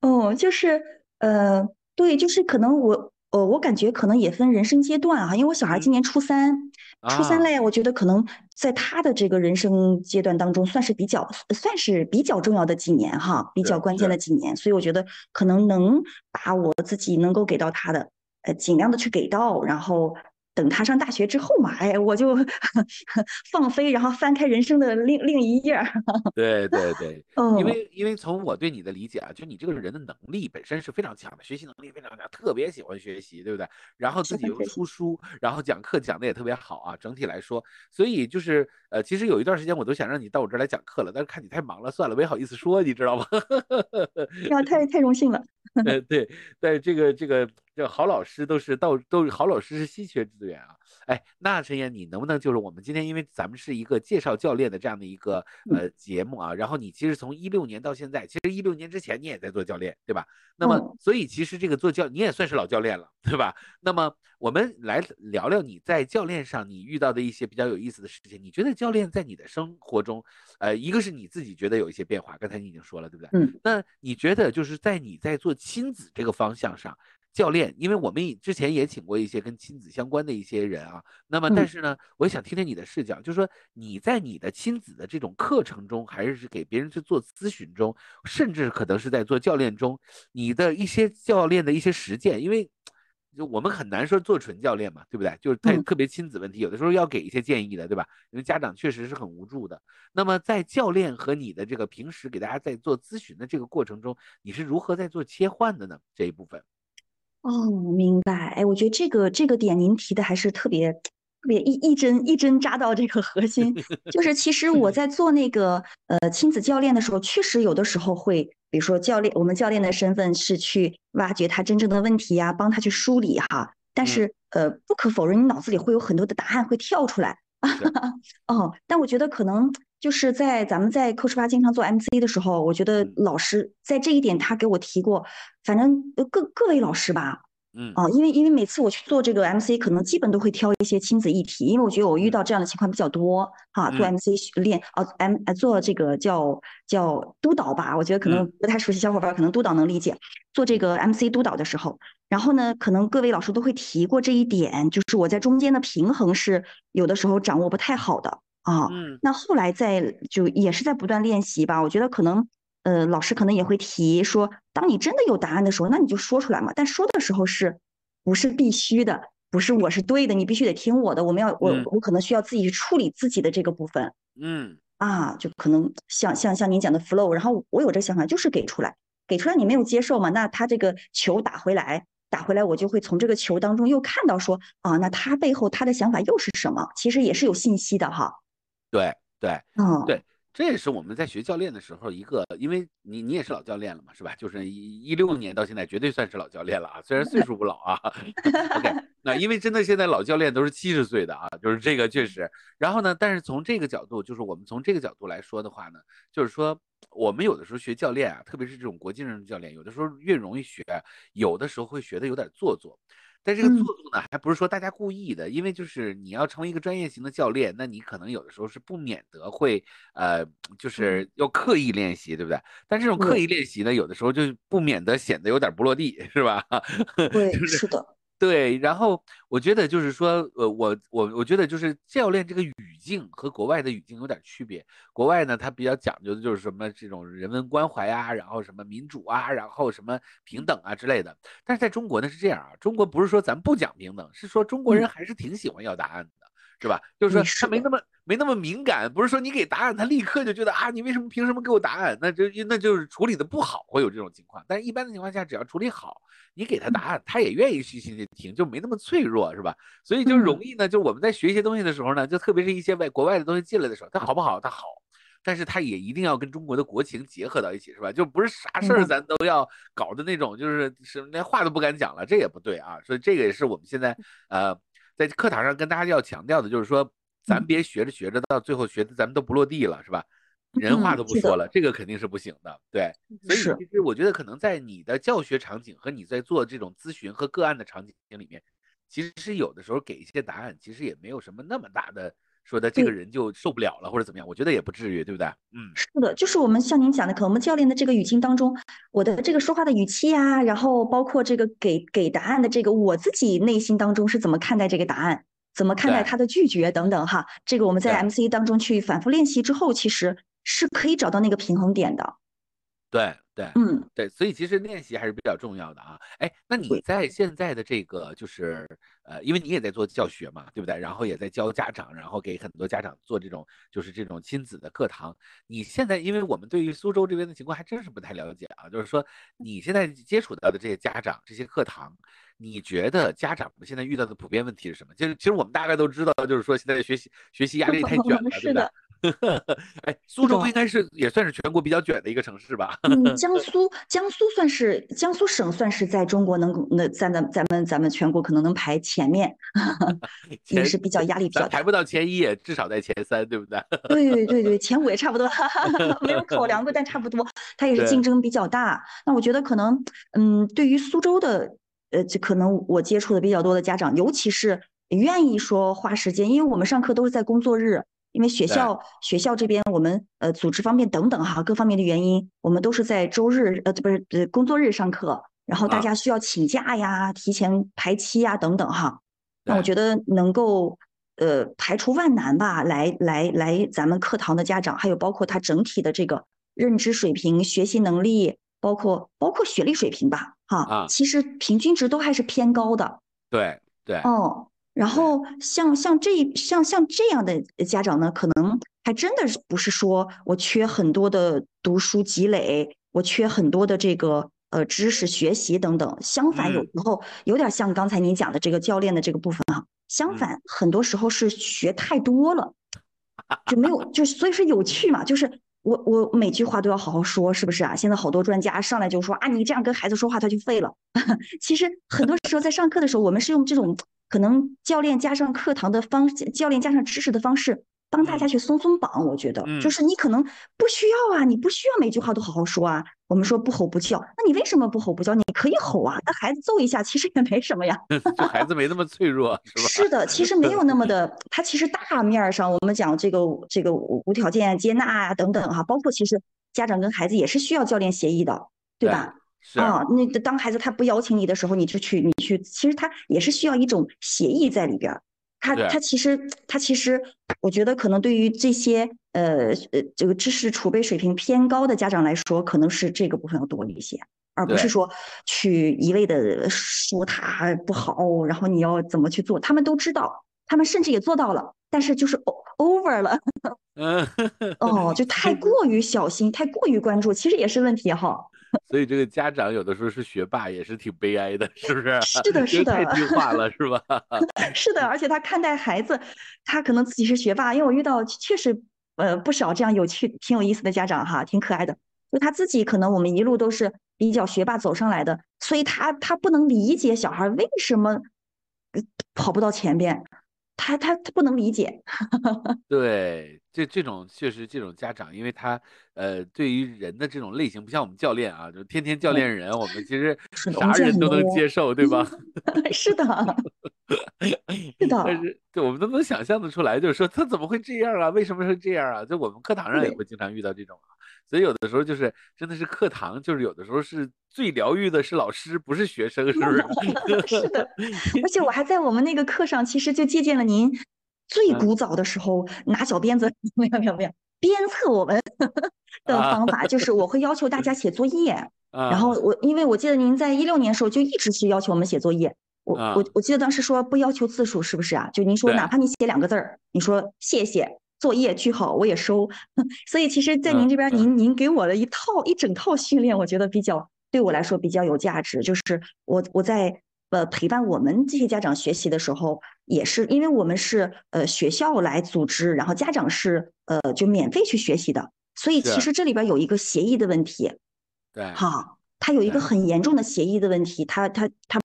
[0.00, 0.80] 嗯，就是，
[1.18, 3.13] 呃，对，就是可能我。
[3.34, 6.70] 呃，我感觉可能也分人生阶段啊，因为我小孩今年初三，
[7.08, 18.08] 初三嘞，我觉得可能在他的这个人生阶段当中，算是比较算是比较重要的几年哈，比较关键的几年，所以我觉得可能能把我自己能够给到他的，
[18.42, 20.14] 呃，尽量的去给到，然后。
[20.54, 22.36] 等他上大学之后嘛，哎，我就
[23.50, 25.76] 放飞，然后翻开人生的另另一页。
[26.34, 27.24] 对对对，
[27.58, 33.68] 因为因为从我对你的理解啊，就你这个人的能力本身是非常强的，学习能力非常强，特别喜欢学习，对不对？
[33.96, 36.96] 然后自己又出书，然后讲课讲的也特别好啊。
[36.96, 43.26] 整体来说，所以就是呃，其实有一段时间我都想让你到我这儿来讲课了，但是看你太忙了，算了，没好意思说，你知道吗？
[44.50, 45.42] 呀，太太荣幸了。
[45.84, 46.28] 呃，对，
[46.60, 50.76] 但这个这个这好老师都是到都是好老师是稀缺资源啊。
[51.06, 60.26] 哎，那陈岩，你能不能就是我们今天，因为咱们是一个介绍教练的这样的一个呃节目啊，然后你其实从一六年到现在，其实一六年之前你也在做教练，对吧？
[60.56, 63.54] 那么所以其实这个做教你也算是老教练了，对吧？
[63.80, 68.40] 那么我们来聊聊你在教练上你遇到的一些比较有意思的事情。
[68.40, 70.24] 你觉得教练在你的生活中，
[70.60, 73.30] 呃，一个是你自己觉得有一些变化，刚才你已经说了，对不对？
[73.32, 73.60] 嗯。
[73.64, 76.96] 那你觉得就是在你在做亲子这个方向上？
[77.34, 87.94] 教练，因为我们之前也请过一些跟亲子相关的一些人啊，那么但是呢，我也想听听你的视角，就是说你在你的亲子的这种课程中，还是给别人去做咨询中，
[88.24, 89.98] 甚至可能是在做教练中，
[90.30, 92.70] 你的一些教练的一些实践，因为
[93.36, 95.36] 就我们很难说做纯教练嘛，对不对？
[95.42, 98.06] 就是太嗯特别亲子问题，有的时候要给一些建议的，对吧？
[98.30, 99.82] 因为家长确实是很无助的。
[100.12, 105.98] 那么在教练和你的这个平时给大家在做咨询的这个过程中，你是如何在做切换的呢？
[106.14, 106.62] 这一部分，
[107.44, 108.54] 哦，明白。
[108.56, 111.00] 哎，我觉得这个这个点您提的还是特别特
[111.46, 113.74] 别一一针一针扎到这个核心。
[114.10, 123.70] 就是其实我 在做那个呃亲子教练的时候，确实有的时候会，比如说教练，我们教练的身份是去挖掘他真正的问题呀，帮他去梳理哈。
[123.92, 127.36] 但嗯是呃，不可否认，你脑子里会有很多的答案会跳出来。
[127.66, 127.84] 是
[128.48, 129.70] 哦，但我觉得可能
[130.04, 135.24] 就是在咱们在 Coach 八经常做 MC 的时候，我觉得嗯老师在这一点他给我提过，
[135.64, 137.40] 反正呃各各位老师吧，
[137.72, 143.90] 嗯哦，因为因为每次我去做这个 MC，可能基本都会挑一些亲子议题，因为我觉得我遇到这样的情况比较多哈。
[143.92, 150.14] 做嗯 MC 训练啊，M 呃做这个叫叫督导吧，我觉得可能嗯不太熟悉小伙伴儿可能督导能理解。
[150.52, 156.62] 做这个 MC 督导的时候，然后呢，可能各位老师都会提过这一点，就是我在中间的平衡是
[156.92, 158.88] 有的时候掌握不太好的啊。
[158.90, 162.46] 嗯那后来在就也是在不断练习吧，我觉得可能
[162.82, 166.72] 呃老师可能也会提说，当你真的有答案的时候，那你就说出来嘛。
[166.74, 167.78] 但说的时候是
[168.24, 169.22] 不是必须的？
[169.50, 171.22] 不是我是对的，你必须得听我的。
[171.22, 178.96] 我们要我嗯我可能需要自己去处理自己的这个部分嗯啊，就可能像像像您讲的 flow，然后我有这个想法就是给出来，
[179.28, 180.30] 给出来你没有接受嘛？
[180.30, 182.04] 那他这个球打回来。
[182.30, 186.88] 打回来，我就会从这个球当中又看到说啊，那他背后他的想法又是什么？
[186.96, 188.32] 其实也是有信息的哈。
[188.94, 189.50] 对对。
[189.76, 194.32] 嗯，对这也是我们在学教练的时候一个，因为你你也是老教练了嘛，是吧？
[194.36, 197.98] 就是一一六年到现在，绝对算是老教练了啊，虽然岁数不老啊。
[198.76, 202.48] OK， 那因为真的现在老教练都是七十岁的啊，就是这个确实。
[202.78, 205.98] 然后呢，但是从这个角度，就是我们从这个角度来说的话呢，
[206.30, 206.80] 就是说
[207.10, 210.84] 我们有的时候学教练啊，特别是这种国际认证教练，有的时候越容易学，
[211.32, 212.96] 有的时候会学的有点做作。
[213.44, 220.44] 但这个嗯做作呢，还不是说大家故意的，因为就是你要成为一个专业型的教练，那你可能有的时候是不免得会呃，
[220.78, 222.58] 就是要刻意练习，对不对？
[222.88, 226.64] 但这种刻意练习呢，有的时候就不免得显得有点不落地，是吧？
[227.30, 228.13] 对，就是是的，
[228.46, 234.84] 对，然后我觉得就是说，呃，我我我觉得就是教练这个语境和国外的语境有点区别。
[235.12, 241.36] 国外呢，它比较讲究的就是什么这种人文关怀啊，然后什么民主啊，然后什么平等啊之类的。
[241.64, 246.30] 但是在中国呢是这样啊，中国不是说咱不讲平等，是说中国人还是挺喜欢要答案的。
[246.80, 247.00] 是吧？
[247.18, 252.18] 就是说他没那么没那么敏感，不是说你给答案，他立刻就觉得啊，你为什么凭什么给我答案？
[252.20, 254.62] 那就那就是处理的不好，会有这种情况。
[254.68, 256.20] 但是一般的情况下，只要处理好，
[256.54, 259.76] 你给他答案，他也愿意虚心的听，就没那么脆弱，是吧？
[260.04, 264.60] 所以就嗯容易呢，就我们在学一些东西的时候呢，就特别是一些外国外的东西进来的时候，它好不好？
[264.60, 264.86] 它好。
[265.46, 268.10] 但是它也一定要跟中国的国情结合到一起，是吧？
[268.10, 272.98] 就不是啥事儿咱都要搞的那种，就是是连话都不敢讲了，这也不对啊。
[273.04, 274.16] 所以这个也是我们现在
[274.48, 274.74] 呃
[275.16, 277.12] 在课堂上跟大家要强调的，就是说
[277.44, 280.24] 咱嗯别学着学着到最后学的咱们都不落地了，是吧？
[280.74, 281.56] 人话都不说。
[281.56, 282.80] 了，这个肯定是不行的。
[282.90, 283.88] 对，所以其。
[283.90, 288.62] 实我觉得可能在你的教学场景和你在做这种咨询和个案的场景里面，
[289.08, 292.34] 其实有的时候给一些答案，其实也没有什么那么大的
[292.64, 295.46] 说的这个人就受不了了或者怎么样，我觉得也不至于，对不对？
[295.72, 298.76] 嗯，是的，就是我们像您讲的，可能我们教练的这个语境当中，
[299.12, 312.36] 我的这个说话的语气呀、然后包括这个给给答案的这个，我自己内心当中是怎么看待这个答案，怎么看待他的拒绝等等哈，这个我们在 MC 当中去反复练习之后，其实是可以找到那个平衡点的。
[313.10, 313.70] 对对。
[313.76, 316.18] 嗯，对，所以其实练习还是比较重要的啊。
[316.38, 318.84] 哎，那你在现在的这个就是
[319.22, 320.98] 呃，因为你也在做教学嘛，对不对？
[320.98, 325.36] 然后也在教家长，然后给很多家长做这种就是这种亲子的课堂。
[325.68, 329.24] 你现在，因为我们对于苏州这边的情况还真是不太了解啊，就是说
[329.58, 332.12] 你现在接触到的这些家长、这些课堂，
[332.56, 335.14] 你觉得家长们现在遇到的普遍问题是什么？
[335.14, 338.92] 就是其实我们大概都知道，就是说现在学习学习压力太卷了，对不对 是的？
[340.04, 342.98] 哎，苏州应该是也算是全国比较卷的一个城市吧？
[343.08, 349.54] 嗯，江苏江苏算是江苏省算是在中国能够那在咱咱们咱们全国可能能排前面，
[350.68, 351.82] 也是比较压力比较大排。
[351.82, 353.78] 不到前一，也至少在前三，对不对？
[354.08, 355.48] 对对对对，前五也差不多，
[356.22, 359.02] 没有考量过，但差不多，它也是竞争比较大。
[359.26, 361.76] 那我觉得可能，嗯，对于苏州的，
[362.10, 368.02] 呃，这可能我接触的比较多的家长，尤其是愿意说花时间，因为我们上课都是在工作日，
[368.34, 376.00] 因为学校学校这边我们呃组织方面等等哈各方面的原因，我们都是在周日呃不是呃工作日上课，然后大啊。
[376.00, 379.20] 家需要请假呀、提前排期呀等等哈。
[379.64, 380.98] 那我觉得能够
[381.36, 386.44] 呃排除万难吧，来来来，咱们课堂的家长，还有包括他整体的这个
[386.74, 391.06] 认知水平、学习能力，包括包括学历水平吧，哈，啊。
[391.08, 393.20] 其实平均值都还是偏高的。
[393.48, 406.16] 对对，哦，然后像像这像像这样的家长呢，可能还真的是不是说我缺很多的读书积累，我缺很多的这个呃知识学习等等。
[406.20, 409.84] 相反，有嗯时候有点像刚才你讲的这个教练的这个部分啊。
[410.06, 412.72] 相嗯反，很多时候是学太多了，
[413.66, 417.96] 就没有，就所以说有趣嘛，就是我我每句话都要好好说，是不是啊？
[417.96, 420.94] 现在好多专家上来就说啊，你这样跟孩子说话他就废了。
[421.60, 423.96] 其实很多时候在上课的时候，我们是用这种
[424.34, 429.24] 可能教练加上课堂的方，教练加上知识的方式，帮大家嗯去松松绑。
[429.24, 433.04] 我觉得嗯就是你可能不需要啊，你不需要每句话都好好说啊。
[433.28, 435.36] 我们说不吼不叫，那你为什么不吼不叫？
[435.36, 437.96] 你可以吼啊，那孩子揍一下其实也没什么呀。
[438.36, 439.88] 就孩子没那么脆弱，是吧？
[439.88, 446.42] 是的，其实没有那么的， 他其实大面上我们讲这个这个无无条件接纳啊等等哈，包括其实
[446.72, 448.66] 家长跟孩子也是需要教练协议的，
[448.98, 449.32] 对吧？
[449.32, 449.40] 是，
[449.74, 455.22] 啊，那当孩子他不邀请你的时候，你就去你去，其实他也是需要一种协议在里边儿。
[455.60, 457.22] 他他其实他其实，
[457.62, 464.18] 我觉得可能对于这些呃呃这个知识储备水平偏高的家长来说，可能是这个部分要多一些，
[464.54, 465.08] 而不是说
[465.46, 472.36] 去一味的说他不好，然后你要怎么去做，他们都知道，他们甚至也做到了，但是就是
[472.76, 473.38] over 了，
[473.94, 474.26] 嗯，
[474.80, 478.38] 哦，就太 过于小心，太过于关注，其实也是问题哈。
[478.88, 482.20] 所以这个家长有的时候是学霸，也是挺悲哀的，是不是？
[482.22, 484.00] 是的是的太的听话了，是吧？
[484.74, 486.18] 是的，而且他看待孩子，
[486.64, 488.80] 他可能自己是学霸，因为我遇到确实
[489.16, 491.96] 呃不少这样有趣、挺有意思的家长哈，挺可爱的。
[492.30, 498.20] 就他自己可能我们一路都是比较学霸走上来的，所以他他不能理解小孩为什么
[498.92, 499.02] 呃
[499.34, 500.24] 跑不到前边，
[500.76, 502.02] 他他他不能理解。
[502.88, 505.80] 对，这这种确实这种家长，因为他
[506.14, 512.28] 呃对于人的这种类型，不像我们教练啊，就天天教练人，我们其实啥人都能接受，对吧？
[512.92, 513.24] 是的，
[514.98, 518.28] 是的但是对我们都能想象得出来，就是说他怎么会这样啊？
[518.30, 519.24] 为什么是这样啊？
[519.24, 521.08] 就我们课堂上也会经常遇到这种啊，
[521.48, 527.46] 所以有的时候就是真的是课堂，就是有的时候是最疗愈的是老师，不是学生，是不是？
[527.48, 527.88] 是的，
[528.42, 530.92] 而且我还在我们那个课上，其实就借鉴了您
[531.48, 535.40] 最嗯古早的时候拿小鞭子， 没有没有没有鞭策我们
[536.26, 538.52] 的啊方法，就是我会要求大家写作业。
[538.90, 545.28] 然然后我因为我记得您在一六年的时候就一直去要求我们写作业，我啊我我记得当时说不要求字数，是不是啊？
[545.32, 547.98] 就您说哪怕你写两个字儿，你说谢谢。
[548.20, 549.50] 作业句号我也收，
[550.10, 555.60] 所以其实，在嗯您这边，嗯您您给我的一套一整套训练，我觉得比较对我来说比较有价值。
[555.60, 555.82] 就是
[556.24, 567.74] 我我在呃陪伴我们这些家长学习的时候，也是因为我们是呃学校来组织，然后家长是呃就免费去学习的，所以其实这里边有一个协议的问题。
[568.32, 571.78] 对，好，他有一个很严重的协议的问题，他他他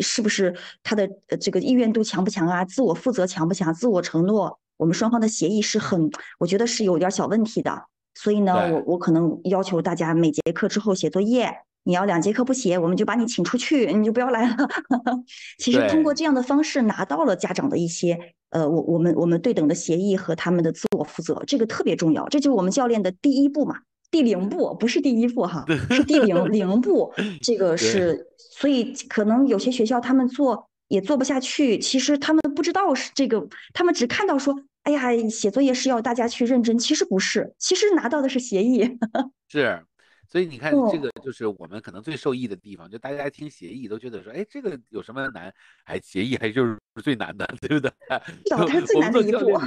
[0.00, 2.64] 是不是他的呃这个意愿度强不强啊？
[2.64, 3.72] 自我负责强不强？
[3.74, 7.84] 自我承诺，我们双方的协议是很，我觉得是有点小问题的。
[8.14, 11.52] 所以呢，我我可能要求大家每节课之后写作业，
[11.84, 14.56] 你要两节课不写，我们就把你请出去，你就不要来了。
[15.58, 18.18] 其实通过这样的方式拿到了家长的一些
[18.50, 23.80] 呃，我我们我们对等的协议和他们的自我负责，这个特别重要，这就是我们教练的第一步嘛。
[24.16, 27.12] 第零步不是第一步哈，是第零零步。
[27.42, 38.88] 这个是，所以可能有些学校他们做也做不下去，其实他们不知道是这个，他们只看到说，哎呀，写作业是要大家去认真，其实不是，其实拿到的是协议。
[39.52, 39.84] 是，
[40.26, 45.52] 所以你看，哦这个就是我们可能最受益的地方，就大家听协议都觉得说，哎，这个有什么难？
[45.84, 47.92] 哎，协议还就是 最难的，对不对？
[48.86, 49.60] 最难的一步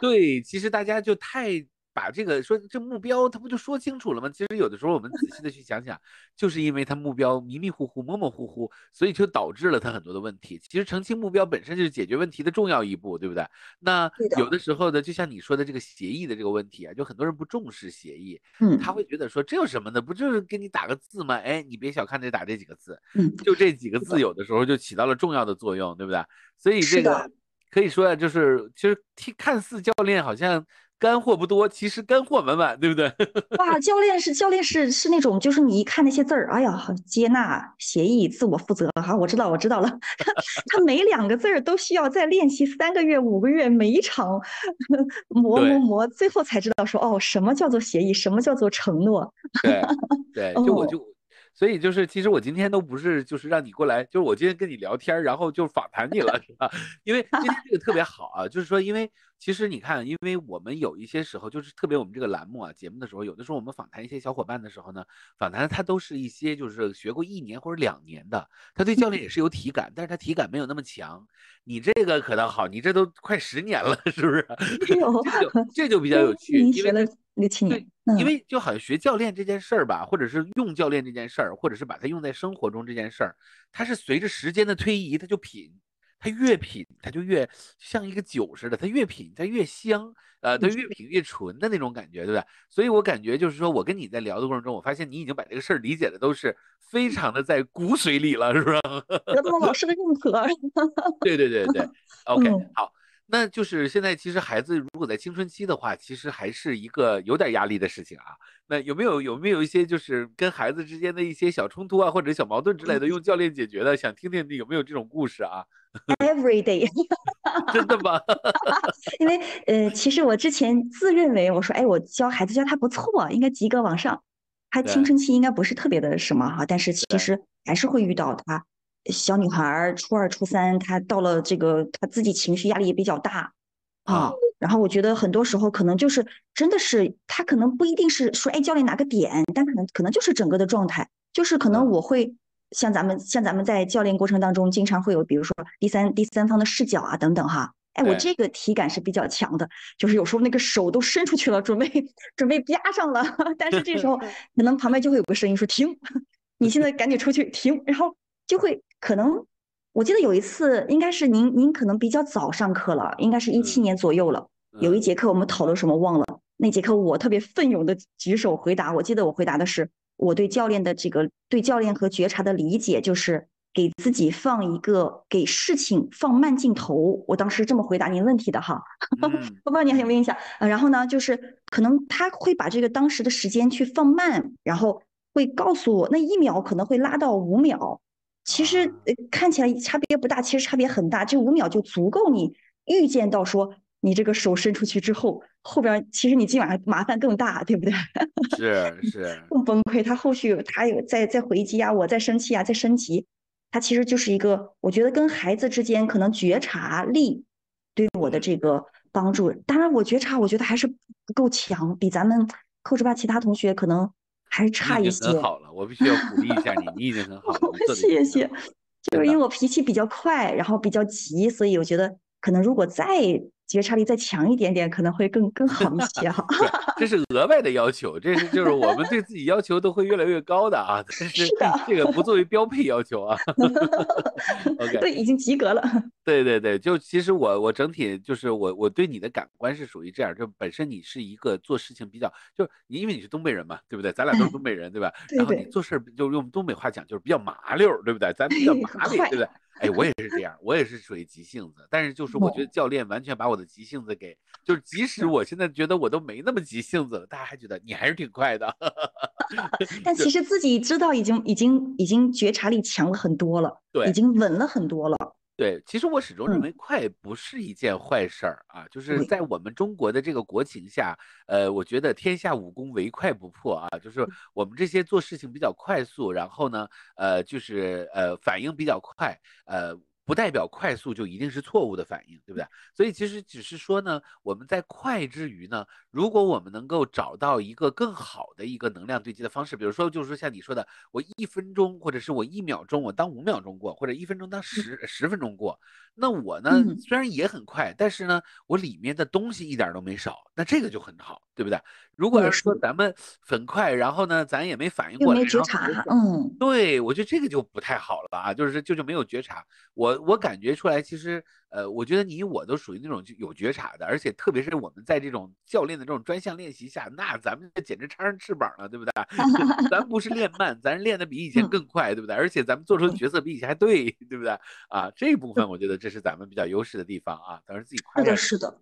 [0.00, 1.64] 对，其实大家就太
[1.98, 4.28] 把这个说这目标，他不就说清楚了吗？
[4.28, 6.00] 其实有的时候我们仔细的去想想，
[6.36, 10.60] 就是因为他目标迷迷糊糊、模模糊糊，所以就导致了他很多的问题。
[10.60, 13.44] 其实澄清目标本身就是解决问题的重要一步，对不对？
[13.80, 14.08] 那
[14.38, 21.34] 有的时候呢，就像你说的这个协议的这个问题啊，就很多人不重视协议，嗯他会觉得说这有什么的，不就是给你打个字吗？
[21.34, 26.22] 哎，你别小看这打这几个字，嗯，就这几个字有的时候就起到了重要的作用，对不对？
[26.56, 27.28] 所以这个
[27.70, 30.64] 可以说啊，就是其实听看似教练好像
[30.98, 33.06] 干货不多，其实干货满满，对不对？
[33.58, 39.88] 哇，教练是教练是是那种，就是你一看那些字儿，哎呀，接纳、协议、自我负责，哈，我知道，我知道了。
[40.18, 40.32] 他
[40.66, 44.40] 他每两个字儿都需要再练习三个月、五个月，每一场
[45.28, 49.32] 磨磨磨，最后才知道说，哦，什么叫做协议，什么叫做承诺。
[49.62, 49.80] 对
[50.34, 51.17] 对，就我哦就。
[51.58, 56.70] 所以就是其实我今天都不是就是让你过来，就是我今天跟你聊天，然后就访谈你了，是吧？
[57.02, 59.10] 因为今天这个特别好啊，就是说因为。
[59.40, 65.04] 其实你看，因为我们有一些时候，就是特别我们这个栏目啊，节目的时候，有的时候我们访谈一些小伙伴的时候呢，
[65.38, 71.24] 访谈他都是一些就是学过一年或者两年的，他对教练也是有体感，但是他体感没有那么强。
[71.62, 74.44] 你这个可倒好，你这都快十年了，是不是？
[74.84, 75.22] 这就
[75.72, 77.06] 这就比较有趣，因为
[77.38, 77.86] 六七年，
[78.18, 83.36] 因为就好像学教练这件事儿吧，或者是用教练这件事儿，或者是把它用在生活中这件事儿，
[83.72, 85.72] 它是随着时间的推移，它就品。
[86.20, 87.48] 它越品，它就越
[87.78, 92.44] 像一个酒似的，它越品它越香，呃，它越品越纯的那种感觉，对不对？
[92.68, 98.80] 所以我感觉就是说，我跟你在聊的过程中，我发现你已经把这个事儿理解的都是非常的在骨髓里了，是 不是？
[99.26, 100.44] 得到老师的认可。
[101.20, 101.88] 对对对对，
[102.26, 102.92] OK，好，
[103.30, 108.24] 那就是现在其实孩子如果在青春期的话，其实还是一个有点压力的事情啊。
[108.66, 113.94] 那有没有有没有一些就是跟孩子之间的一些小冲突啊，或者小矛盾之类的，用教练解决的？
[113.96, 115.64] 想听听你有没有这种故事啊
[116.18, 116.88] ？Every day，
[117.72, 118.18] 真的吗？
[119.20, 124.22] 因为呃，其实我之前自认为我说，哎，我教孩子教他不错，应该及格往上。
[124.70, 128.64] 他青春期应该不是特别的什么哈，但是其实还是会遇到他
[129.08, 133.52] 小女孩初二初三，她到了这个她自己情绪压力也比较大
[134.04, 134.32] 啊。
[134.58, 142.34] 然后我觉得很多时候可能就是真的是她可能不一定是说哎教练哪个点，但可能可能就是整个的状态，就是可能我会。
[142.72, 149.66] 像咱们像咱们在教练过程当中，经常会有比如说第三第三方的视角啊等等哈，哎，我这个体感是比较强的，
[149.96, 151.88] 就是有时候那个手都伸出去了，准备
[152.36, 153.24] 准备啪上了，
[153.56, 154.18] 但是这时候
[154.54, 155.98] 可能旁边就会有个声音说停，
[156.60, 158.14] 你现在赶紧出去停，然后
[158.46, 159.44] 就会可能
[159.92, 164.46] 我记得有一次应该是您您可能比较早上课了，应该是一七年左右了，
[164.80, 166.24] 有一节课我们讨论什么忘了，
[166.56, 169.88] 那节课我特别奋勇的举手回答，我记得我回答的是。
[170.16, 177.24] 我对教练的这个对教练和觉察的理解，就是给自己放一个给事情放慢镜头。
[177.28, 178.82] 我当时这么回答您问题的哈，
[179.22, 180.66] 我不知道你还有没有印象啊？
[180.66, 185.00] 然后呢，就是可能他会把这个当时的时间去放慢，然后
[185.32, 188.00] 会告诉我那一秒可能会拉到五秒，
[188.48, 188.94] 其实
[189.30, 191.22] 看起来差别不大，其实差别很大。
[191.22, 192.54] 这五秒就足够你
[192.86, 193.74] 预见到说。
[194.00, 197.92] 你这个手伸出去之后，后边其实你今晚上麻烦更大，对不对？
[198.56, 200.04] 是是，更崩溃。
[200.04, 203.26] 他后续他有在在回击啊，我在生气啊，在升级。
[203.72, 207.44] 他其实就是一个，我觉得跟孩子之间可能觉察力
[207.92, 209.50] 对我的这个帮助。
[209.66, 212.46] 当然，我觉察我觉得还是不够强，比咱们
[212.84, 214.08] coach 吧其他同学可能
[214.50, 215.26] 还是差一些。
[215.26, 217.72] 很好了，我必须要鼓励一下你，你已经很好了。
[217.94, 218.50] 谢谢。
[219.10, 223.04] 就是因为我脾气比较快，然后比较急，所以我觉得可能如果再。
[223.68, 226.44] 觉察力再强一点点，可能会更更好一些 哈。
[226.96, 231.04] 这是额外的要求，这是就是我们对自己要求都会越来越高的啊。
[231.10, 233.38] 是的，这个不作为标配要求啊。
[234.80, 235.82] OK，对，已经及格了。
[236.24, 244.10] 对对对，就其实我我整体就是我我对你的感官是属于这样，就本身你是一个做事情比较，就因为你是东北人嘛，对不对？
[244.12, 245.12] 咱俩都是东北人，对吧？
[245.36, 248.32] 然后你做事就用东北话讲就是比较麻溜，对不对？
[248.32, 249.48] 咱比较麻利，对不对？
[249.80, 258.74] 哎，我也是这样，我也是属于急性子，但是就是我觉得教练完全把我的急性子给，就是即使 我现在觉得我都没那么急性子了，大家还觉得你还是挺快的。
[260.04, 265.16] 但其实自己知道已经已经已经觉察力强了很多了，对，已经稳了很多了。
[265.58, 271.18] 对，其实我始终认为快不是一件坏事儿啊，就是在我们中国的这个国情下，
[271.48, 279.98] 呃，我觉得天下武功唯快不破啊，就是我们这些做事情比较快速，然后呢，呃，就是呃反应比较快，呃。
[280.28, 282.66] 不代表快速就一定是错误的反应，对不对？
[282.94, 295.80] 所以其实只是说呢，我们在快之余呢，如果我们能够找到一个更好的一个能量对接的方式，比如说就是说像你说的，我一分钟或者是我一秒钟我当五秒钟过，或者一分钟当十十分钟过，
[296.14, 301.80] 那我呢虽然也很快，但是呢我里面的东西一点都没少，那这个就很好，对不对？
[302.16, 309.64] 如果要是说咱们很快，然后呢咱也没反应过来，没觉察，嗯，对我觉得这个就不太好了啊，就是就就没有觉察
[309.94, 310.17] 我。
[310.26, 319.12] 我感觉出来，其实，呃，我觉得你我都属于那种有觉察的，而且特别是我们在这种教练的这种专项练习下，那咱们简直插上翅膀了，对不对？
[319.90, 322.36] 咱不是练慢，咱练的比以前更快，对不对？
[322.36, 324.50] 而且咱们做出的角色比以前还对，对不对？
[324.88, 328.22] 啊，这部分我觉得这是咱们比较优势的地方啊，当然自己夸。
[328.24, 328.80] 是的，是的，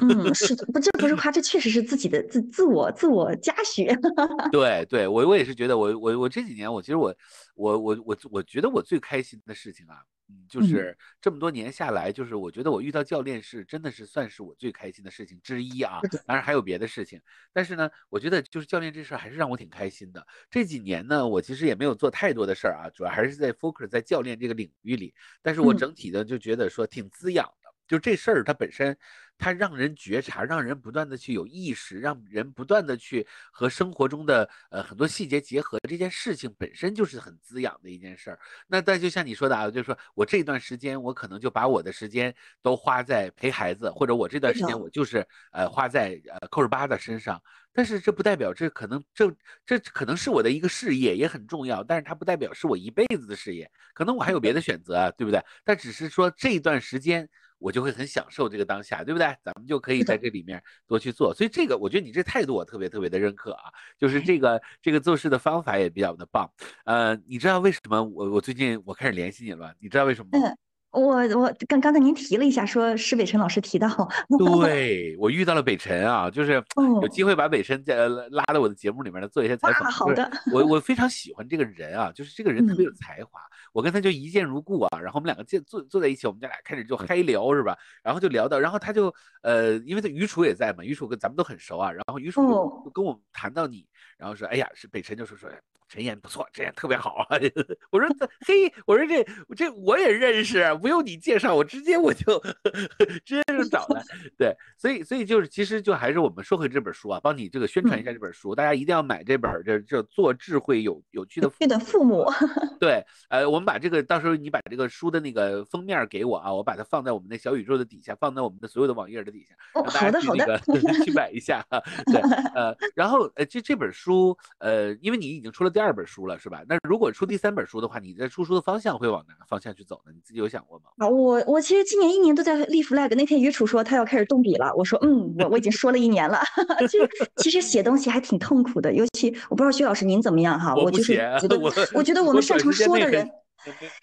[0.00, 3.86] 嗯，是的，不，这不是夸，这确实是自己的自自我自我嘉许。
[4.50, 7.14] 对，对我我也是觉得，我我我这几年，我其实我
[7.54, 10.02] 我我我我觉得我最开心的事情啊。
[10.28, 16.02] 嗯，就是这么多年下来，就是我觉得我遇到教练是真的是算是我最开心的事情之一啊。
[16.24, 17.20] 当然还有别的事情，
[17.52, 20.26] 但是呢，我觉得就是教练这事儿还是让我挺开心的。
[20.50, 25.14] 这几年呢，我其实也没有做太多的事儿啊，主要还是在 focus 在教练这个领域里。
[25.42, 28.96] 但是我整体的就觉得说挺滋养的，就这事儿它本身。
[29.36, 38.38] 它让人觉察，让人不断的去有意识，让人不断的去和生活中的呃很多细节结合，这件事情本身就是很滋养的一件事儿。
[38.68, 42.32] 那但就像你说的啊，就是说我这段时间我可能就把我的时间
[42.62, 47.42] 都花在陪孩子，或者我这段时间我就是呃花在呃扣儿巴的身上。
[47.72, 49.28] 但是这不代表这可能这
[49.66, 55.44] 这可能是我的一个事业也很重要，但是它不代表是我一辈子的事业，可能我还有别的选择啊，对不对？
[55.64, 57.28] 但只是说这一段时间。
[57.64, 59.26] 我就会很享受这个当下，对不对？
[59.42, 61.32] 咱们就可以在这里面多去做。
[61.32, 66.46] 所以这个，我觉得你这态度我特别特别的认可啊，就是这个这个做事的方法也比较的棒。
[66.84, 69.74] 呃，你知道为什么我我最近我开始联系你了？
[69.80, 70.54] 你知道为什么吗？
[70.94, 73.88] 我我刚刚才您提了一下，说是北辰老师提到，
[74.38, 76.62] 对我遇到了北辰啊，就是
[77.02, 79.90] 有机会把北辰在拉到我的节目里面来做一些采访。
[79.90, 83.40] 好的，我我非常喜欢这个人啊，就是这个人特别有才华，
[83.72, 87.76] 我跟他就一见如故啊，然后我们两个见坐坐在一起，我们家俩开始就嗨聊是吧？
[88.02, 92.40] 然后就聊到，然后他就呃，因为他于楚也在嘛，于楚跟咱们都很熟啊，然后于楚
[92.84, 93.86] 就跟我谈到你，
[94.16, 95.50] 然后说，哎呀，是北辰就说说。
[95.88, 97.38] 陈岩不错，陈岩特别好啊！
[97.92, 99.24] 我说这嘿，我说这
[99.54, 102.42] 这我也认识，不用你介绍，我直接我就
[103.24, 104.02] 直接就找了。
[104.36, 112.24] 对，所以所以就是其实就还是我们说回这本书啊，帮你这个宣传一下这本书，大家一定要买这本，这这做智慧有有趣的父母。
[112.80, 121.64] 对，呃，我们把这个到时候你把这个书的那个封面给我啊，我把它放在我们的小宇宙的底下，放在我们的所有的网页的底下，让大家去那个去买一下。
[122.06, 122.20] 对，
[122.54, 125.73] 呃，然后呃，这这本书，呃，因为你已经出了。
[125.74, 126.62] 第二本书了是吧？
[126.68, 130.12] 那如果出第三本书的话，你在出书的方向会往哪个方向去走呢？
[130.14, 130.84] 你自己有想过吗？
[130.98, 133.12] 啊，我我其实今年一年都在立 flag。
[133.16, 136.40] 那天于楚说他要开始动笔了，我说嗯，我我已经说了一年了。
[136.88, 140.76] 其实其实写东西还挺痛苦的，尤其我不知道薛老师您怎么样哈？
[140.76, 141.58] 我就是觉得
[141.92, 143.28] 我觉得我们擅长说的人，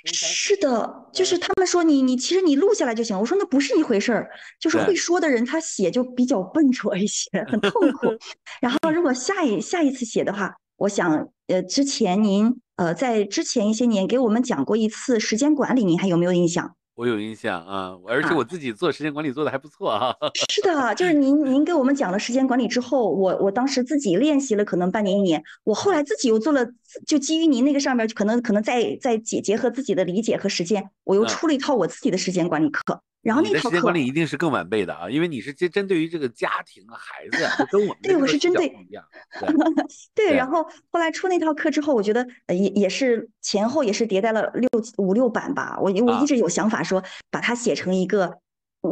[0.04, 3.18] 是的，就是他们说你你其实你录下来就行。
[3.18, 8.08] 我说那不是一回事儿，就是会说的人他写就比较笨拙一些，很痛苦。
[8.60, 10.54] 然后如果下一下一次写的话。
[10.82, 16.76] 我想，呃，之前您，呃，在之前一些年给我们讲过一次时间管理，您还有没有印象？
[16.96, 20.16] 我有印象啊，而且我自己做时间管理做的还不错啊。
[20.50, 26.68] 是的，就是您，您给我们讲了时间管理之后，我我当时自己练习了可能半年一年，我后来自己又做了，
[27.06, 33.04] 就基于您那个上面，可能可能再再结结合自己的理解和实践，我又出了一套我自己的时间管理课。
[33.22, 39.04] 然后那套时间管理一定是更完备的啊，因为你是针针对于这个家庭啊、孩子啊，跟我们对我是针对不一样。
[40.16, 45.78] 对， 然后后来出那套课之后，我觉得也也是前后也是迭代了六五六版吧。
[45.80, 48.40] 我我一直有想法说把它写成一个，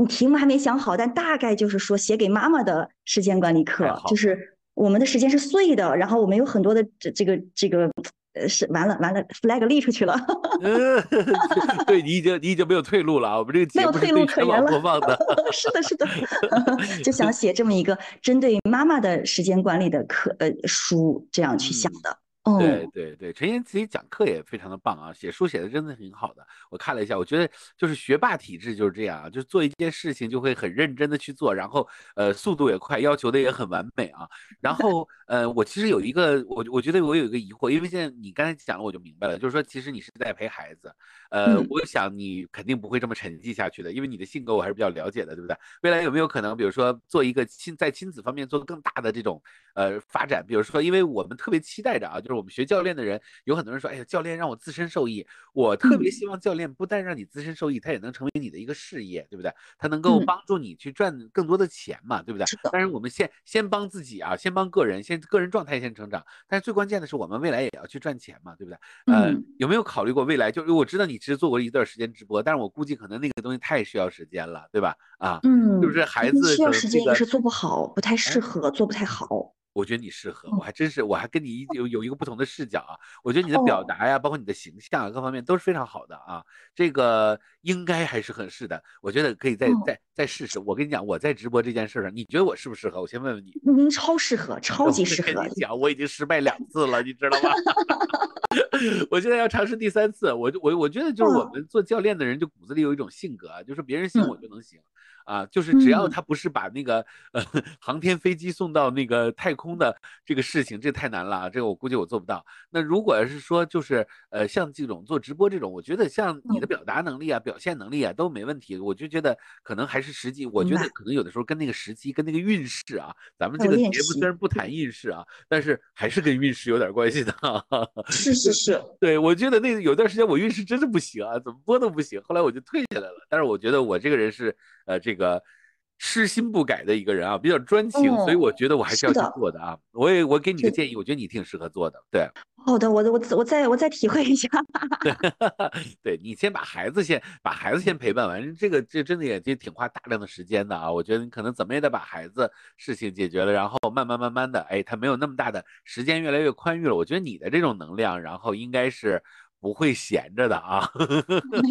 [0.07, 7.89] 题目还没想好，但大概就是说写给妈妈的时间管理课，就是我们的时间是碎的，然后我们有很多的这这个这个。
[8.34, 10.15] 呃，是完了完了，flag 立出去了。
[11.88, 13.39] 对你已经你已经没有退路了啊！
[13.39, 13.65] 我们这个
[13.99, 15.17] 节目是全网播放的。
[15.51, 16.07] 是的，是的，
[17.03, 22.17] 就想写这么一个针对妈妈的时间管理的课呃书，这样去想的。
[22.58, 26.45] 对对对，陈岩自己讲课也非常的棒啊，写书写的真的挺好的。
[26.72, 27.47] 我看了一下，我觉得
[27.78, 34.28] 就是学霸体质就是这样啊，就是做一件事情就会很认真的去做，然后呃速度也快，要求的也很完美啊。
[34.60, 40.91] 然后呃，我其实有一个我我觉得我有一个疑惑，因为现在你刚才讲了我就明白了，就是说其实你是在陪孩子，
[41.30, 45.56] 呃，我想你肯定不会这么沉寂下去的，因为你的性格我还是比较了解的，对不对？
[45.84, 49.41] 未来有没有可能，比如说做一个亲在亲子方面做更大的这种
[49.76, 50.43] 呃发展？
[50.45, 52.39] 比如说，因为我们特别期待着啊，就是。
[52.40, 55.28] 我们学教练的人有很多人说，哎呀，教练让我自身受益。
[55.54, 59.52] 我特别希望教练不但让你自身受益，他也能成为你的一个事业，对不对？
[59.78, 62.46] 他能够帮助你去赚更多的钱嘛，对不对？
[62.72, 66.26] 当然，我们先先帮自己啊，先帮个人，先个人状态先成长。
[66.48, 69.14] 但是最关键的是，我们未来也要去赚钱嘛，对不对？
[69.14, 70.50] 呃，有没有考虑过未来？
[70.50, 74.96] 就是我知道你其实做过一段时间直播，但是我估计可能那个东西太需要时间了，对吧？
[75.18, 79.54] 啊，嗯，是不是孩子需要时间也是做不好，不太适合，做不太好。
[79.74, 82.97] 我觉得你适合，我还真是，我还跟你有有一个不同的视角啊。
[83.24, 86.43] 我觉得你的表达呀，包括你的形象各方面都是非常好的啊。
[86.74, 90.60] 这个应该还是很适的，我觉得可以再再再试试。
[90.60, 93.01] 我跟你讲，我在直播这件事上，你觉得我适不适合？
[93.01, 93.53] 我先问问你。
[93.64, 95.30] 您超适合， 超级适合。
[95.30, 97.49] 我跟你讲，我已经失败两次了，你知道吗？
[99.12, 100.32] 我现在要尝试第三次。
[100.34, 104.80] 我我我觉得就是我们做教练的人，就骨子里有一种性格啊，就是别人信我就能行。
[105.26, 107.43] 啊，就是只要嗯他不是把那个呃
[107.80, 109.95] 航天飞机送到那个太空的
[110.26, 112.43] 这个事情，这太难了啊，这个我估计我做不到。
[112.72, 127.34] 那如果是说就是呃像这种做直播这种，我觉得像你的嗯表达能力啊、表现能力啊都没问题，我就觉得可能还是时机，我觉得可能有的时候跟那个时机、跟那个运势啊，咱们这个节目虽然不谈运势啊，但是还是跟运势有点关系的。
[128.12, 133.26] 是是是，对，我觉得那个有段时间我运势真的不行啊，怎么播都不行，后来我就退下来了。
[133.28, 135.41] 但是我觉得我这个人是呃这个
[136.00, 139.78] 痴心不改的一个人啊，比较专情，所以哦我觉得我还是要去做的啊。
[139.91, 142.02] 我也我给你个建议，我觉得你挺适合做的。
[142.10, 142.26] 对，
[142.66, 144.47] 好的，我我我再我再体会一下。
[146.02, 150.89] 对你先把孩子先把孩子先陪伴完，这个这真的也就挺花大量的时间的啊。
[150.89, 156.95] 我觉得你可能怎么也得把孩子事情解决了，然后慢慢慢慢的，哎，他没有那么大的时间，越来越宽裕了。
[156.95, 159.22] 我觉得你的这种能量，然后应该是
[159.60, 160.89] 不会闲着的啊。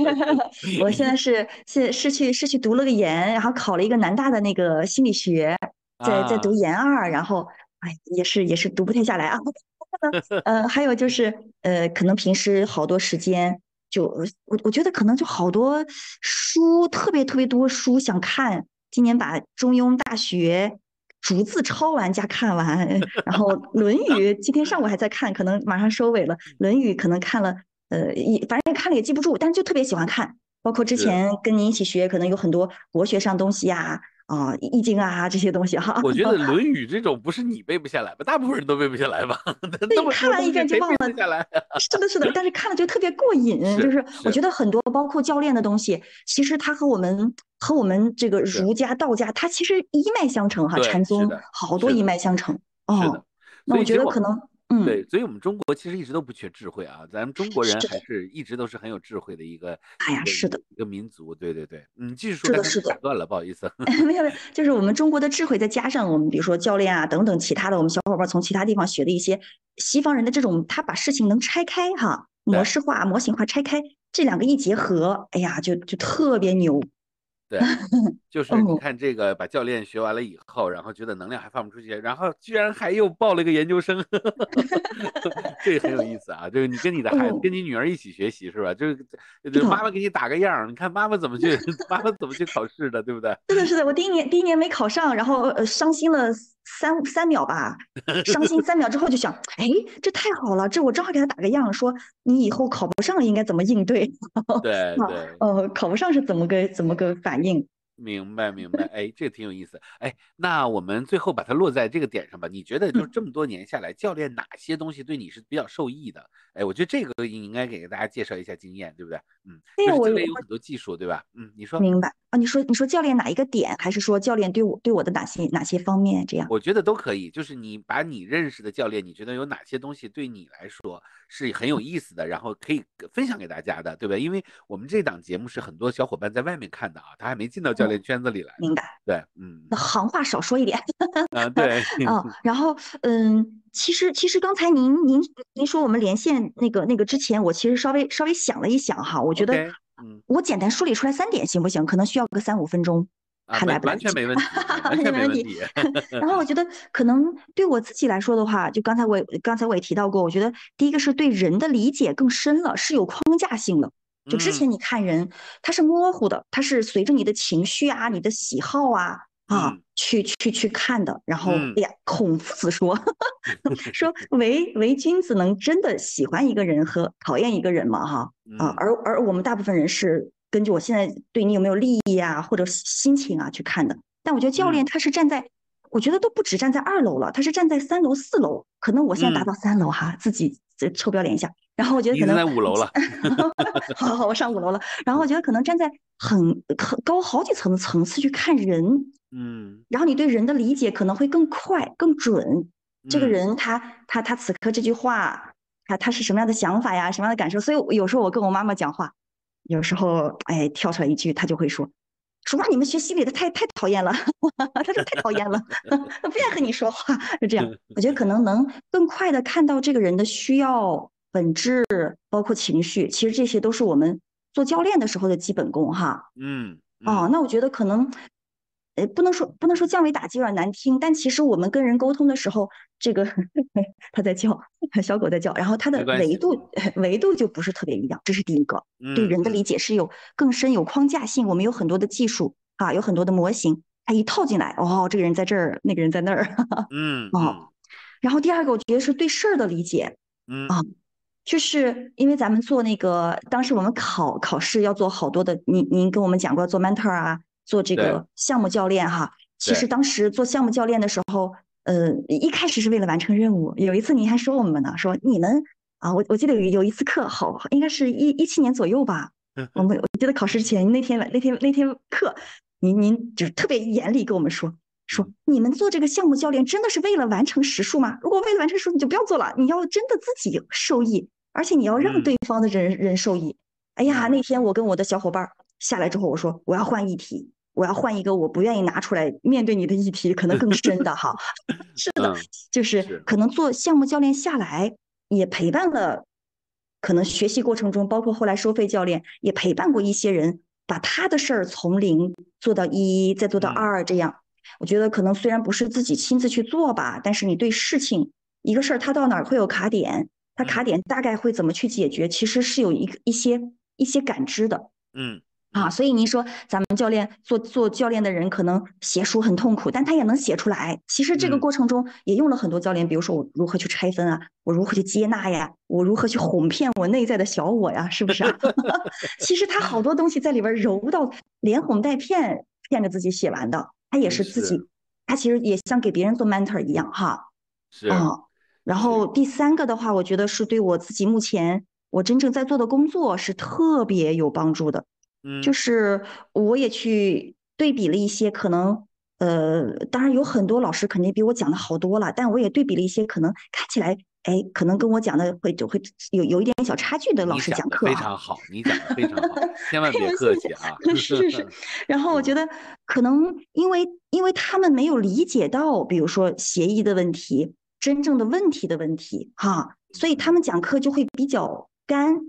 [0.83, 5.57] 我现在是是是去是去读了个研，然后考了一个南大的那个心理学，
[6.05, 7.47] 在在读啊研二，然后
[7.81, 9.39] 哎也是也是读不太下来啊。
[10.45, 11.33] 呃，还有就是
[11.63, 13.61] 呃，可能平时好多时间
[13.91, 14.05] 就
[14.45, 15.85] 我我觉得可能就好多
[16.21, 20.71] 书特别特别多书想看，今年把《中庸》《大学》
[21.21, 22.87] 逐字抄完加看完，
[23.25, 27.57] 然后《论语》今天上午还在看，可能马上收尾了，《论语》可能看了。
[27.91, 30.37] 呃，也反正看了也记不住，但是就特别喜欢看。
[30.61, 35.99] 包括之前跟您一起学，可能有很多国学上东西呀、啊，易经啊这些东西哈。
[36.03, 38.25] 我觉得《论语》这种不是你背不下来吧？
[38.25, 39.41] 大部分人都背不下来吧？
[39.63, 41.47] 那对，看完一遍就忘了下来？
[41.79, 43.65] 是的，是的，但是看了就特别过瘾。
[43.65, 50.77] 是就是我觉得很多包括教练的东西，其实它和我们和我们这个儒家、道家，它其实一脉相承哈。
[50.77, 52.55] 对禅宗好多一脉相承。
[52.55, 52.61] 是
[53.07, 53.25] 哦的，，
[53.65, 54.39] 那我觉得可能，
[54.69, 61.35] 嗯，对，所以我们中国其实一直都不缺智慧啊，咱们中国人还是一直都是很有智慧的一个，哎呀是的一个民族。
[61.35, 63.71] 对对对，嗯，继续说，是的是的打断了，不好意思。
[63.79, 69.41] 没有没有，就是我们中国的智慧，再加上我们比如说教练啊等等其他的，我们小伙伴从其他地方学的一些
[69.79, 76.83] 西方人的这种，他把事情能拆开哈，模式化、模型化拆开，这两个一结合，哎呀，就就特别牛。
[77.49, 77.59] 对，
[78.31, 84.05] 就是你哦看这个，把教练学完了以后，然后觉得能量还放不出去，然后居然还又报了一个研究生，
[85.65, 86.49] 这个很有意思啊。
[86.51, 88.75] 就是你跟你的孩子，哦跟你女儿一起学习是吧？
[88.75, 88.97] 就是
[89.45, 91.57] 就是妈妈给你打个样儿，你看妈妈怎么去，
[91.89, 93.35] 妈妈怎么去考试的，对不对？
[93.49, 96.31] 是的，是的，我第一年第一年没考上，然后呃伤心了
[96.79, 97.77] 三三秒吧，
[98.27, 99.67] 伤心三秒之后就想，哎，
[100.03, 105.37] 这太好了，这我正好给他打个样，说你以后考不上应该怎么应对，啊对对。
[105.41, 107.67] 呃，考不上是怎么个怎么个反应？
[108.01, 109.81] 明白明白，哎，这个挺有意思。
[109.99, 112.47] 哎，那我们最后把它落在这个点上吧。
[112.47, 116.31] 你觉得就这么多年下来，教练哪些东西对你是比较受益的？
[116.59, 119.19] 哎，我觉得这个你应该给大家介绍一下经验，对不对？
[119.47, 121.23] 嗯，就是对我有很多技术，对吧？
[121.35, 121.79] 嗯，你说。
[121.79, 122.37] 明白啊？
[122.37, 126.47] 你说你说教练哪一个点，还是说教练对我对我的哪些哪些方面这样？
[126.51, 132.83] 我觉得都可以，就是你把你认识的教练，你觉得有哪些东西对你来说是很有意思的，然后可以
[133.13, 134.17] 分享给大家的，对吧？
[134.19, 138.53] 因为我们这档节目是很多小伙伴在外面看的啊，他还没进到教练圈子里来。
[138.59, 138.83] 明白。
[139.07, 140.77] 对，嗯，那行话少说一点
[141.31, 142.19] 啊，对，嗯。
[142.43, 145.21] 然后，嗯，其实其实刚才您您
[145.55, 149.55] 您说我们连线那个那个之前，我其实稍微稍微想了一想哈，我觉得
[150.03, 151.85] 嗯我简单梳理出来三点行不行？
[151.87, 153.09] 可能需要个三五分钟，
[153.47, 153.95] 啊，还来不来？
[153.95, 154.45] 完完全没问题，
[154.85, 155.59] 完全没问题。
[156.11, 163.91] 然后我觉得 可能对我自己来说的话，就刚才我也刚才我也提到过，我觉得第一个是对人的理解更深了，是有框架性的。
[164.31, 165.31] 就之嗯前你看人，
[165.63, 169.17] 他是模糊的，他是随着你的情绪啊、你的喜好啊
[169.49, 171.21] 啊嗯去去去看的。
[171.27, 172.97] 然后，嗯哎呀，孔夫子说
[173.93, 178.07] 说唯唯君子能真的喜欢一个人和讨厌一个人吗？
[178.07, 183.97] 哈啊，嗯而而我们大部分人是根据我现在对你有没有利益啊，或者心情啊去看的。
[184.23, 185.49] 但我觉得教练嗯他是站在，
[185.91, 188.65] 我觉得都不止站在二楼了，他是站在三楼、四楼。
[188.81, 191.51] 可能我现在达嗯到三楼哈，自己这臭不要脸一下。
[191.75, 192.91] 然后我觉得可能在五楼了。
[193.97, 194.81] 好好好，我上五楼了。
[195.07, 202.69] 然后我觉得可能站在很很高好几层的层次去看人，嗯，然后你对人的理解可能会更快、更准。
[203.09, 205.53] 这个嗯人他他他此刻这句话，
[205.87, 207.61] 他他是什么样的想法呀，什么样的感受？
[207.61, 209.13] 所以有时候我跟我妈妈讲话，
[209.63, 211.89] 有时候哎跳出来一句，她就会说。
[212.45, 214.13] 说哇，你们学心理的太太讨厌了，
[214.75, 215.61] 他说太讨厌了，
[216.23, 217.69] 他不愿意和你说话，是这样。
[217.95, 221.85] 我觉得可能能更快的看到这个人的需要、本质，
[222.31, 224.19] 包括情绪，其实这些都是我们
[224.53, 226.31] 做教练的时候的基本功哈。
[226.41, 228.11] 嗯，哦，嗯那我觉得可能，
[228.99, 232.69] 呃，不能说不能说降维打击有点难听，但其实我们跟人沟通的时候，
[232.99, 233.25] 这个
[234.13, 234.61] 它在叫，
[235.03, 238.83] 小狗在叫，然后它的维度 维度就不是特别一样，这是第一个。
[239.15, 246.57] 对人的理解是有更深、有框架性，我们有很多的技术啊，有很多的模型，它一套进来，哦，这个人在这儿，那个人在那儿，
[246.91, 247.69] 嗯 哦。
[248.21, 250.17] 然后第二个，我觉得是对事儿的理解，
[250.49, 250.81] 嗯啊，
[251.45, 257.39] 就是因为咱们做那个，当时我们考考试要做好多的，您您跟我们讲过做 mentor 啊，
[257.69, 259.31] 做这个项目教练哈。
[259.59, 261.53] 其实当时做项目教练的时候，
[261.85, 263.75] 呃，一开始是为了完成任务。
[263.77, 265.63] 有一次您还说我们呢，说你们
[265.99, 269.31] 啊，我我记得有有一次课，好，应该是一一七年左右吧。
[269.75, 272.35] 我们我记得考试前那天那天那天课，
[272.81, 274.73] 您您就是特别严厉跟我们说。
[275.07, 278.19] 说你们做这个项目教练真的是为了完成时数吗？
[278.23, 279.55] 如果为了完成时数，你就不要做了。
[279.57, 283.57] 你要真的自己受益，而且你要让对方的人人受益。
[283.95, 285.49] 哎呀，那天我跟我的小伙伴
[285.79, 291.33] 下来之后，我说我要换议题，我要换一个我不愿意拿出来面对你的议题，可能更深的哈。
[291.95, 292.35] 是的，
[292.73, 294.97] 就是可能做项目教练下来，
[295.29, 296.25] 也陪伴了，
[297.01, 300.59] 可能学习过程中，包括后来收费教练也陪伴过一些人，
[300.89, 304.35] 把他的事儿从零做到一，再做到二这样。
[304.81, 313.61] 我觉得可能虽然不是自己亲自去做吧，但是你对事情一个事儿，它到哪儿会有卡点，它卡点大概会怎么去解决，其实是有一个一些
[313.97, 314.91] 一些感知的。
[315.15, 315.41] 嗯
[315.73, 321.01] 啊，所以您说咱们教练做做教练的人可能写书很痛苦，但他也能写出来。
[321.07, 328.59] 其实这个过程中也用了很多教练，比如说我如何去拆分啊，我如何去接纳呀，我如何去哄骗我内在的小我呀，是不是啊？
[329.41, 333.91] 其实他好多东西在里边揉到连哄带骗，骗着自己写完的。
[334.11, 334.81] 他也是自己，
[335.27, 337.51] 他其实也像给别人做 mentor 一样哈，
[337.91, 338.31] 是啊。
[338.85, 345.05] 然后第三个的话，我觉得是对我自己目前我真正在做的工作是特别有帮助的，
[345.43, 346.23] 嗯，就是
[346.53, 349.07] 我也去对比了一些可能，
[349.39, 354.19] 呃，当然有很多老师肯定比我讲的好多了，但我也对比了一些可能看起来。
[354.45, 359.57] 哎，可能跟我讲的会就会有有一点小差距的老师讲课，非常好，你讲的非常好，
[359.91, 360.97] 千万别客气啊！
[361.05, 361.69] 是是是。
[362.09, 362.67] 然后我觉得
[363.05, 372.41] 可能因为因为他们没有理解到，比如说协议的问题，真正的问题的问题，哈，所以他们讲课就会比较干。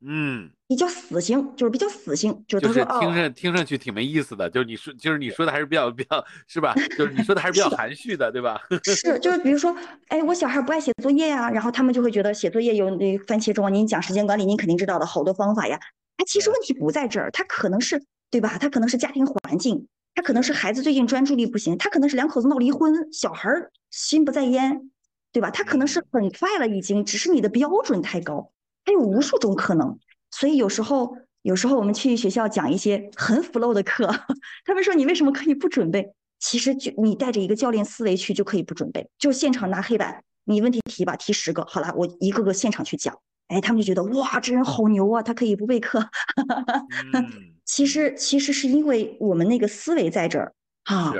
[0.00, 0.50] 嗯。
[0.68, 6.74] 比较死性，就是比较死性，就是就是听上听上去挺没意思的，就是你说就是你说的还是比较比较是吧？
[6.96, 8.60] 就是你说的还是比较含蓄的，对吧？
[8.84, 9.74] 是，就是比如说，
[10.08, 15.80] 哎，我小孩不爱写作业呀，然后他们就会觉得写作业有那番茄钟，您讲时间管理，您肯定知道的好多方法呀。
[16.18, 18.58] 哎，其实问题不在这儿，他可能是对吧？
[18.58, 23.48] 他可能是家庭环境，他可能是孩子最近专注力不行，他可能是两口子闹离婚，小孩
[23.90, 24.90] 心不在焉，
[25.32, 25.50] 对吧？
[25.50, 28.52] 他可能是很快了已经，只是你的标准太高，
[28.84, 29.98] 还有无数种可能。
[30.30, 34.06] 所以有时候，有时候我们去学校讲一些很 flow 的课，
[34.64, 36.12] 他们说你为什么可以不准备？
[36.38, 43.18] 其实就你带着一个教练思维去就可以不准备，就现场拿黑板，你问题提吧，提十个，好了，我一个个现场去讲，
[43.48, 46.08] 哎，他们就觉得哇，这人好牛啊，他可以不备课。
[47.64, 50.54] 其实其实是因为我们那个思维在这儿
[50.84, 51.12] 啊，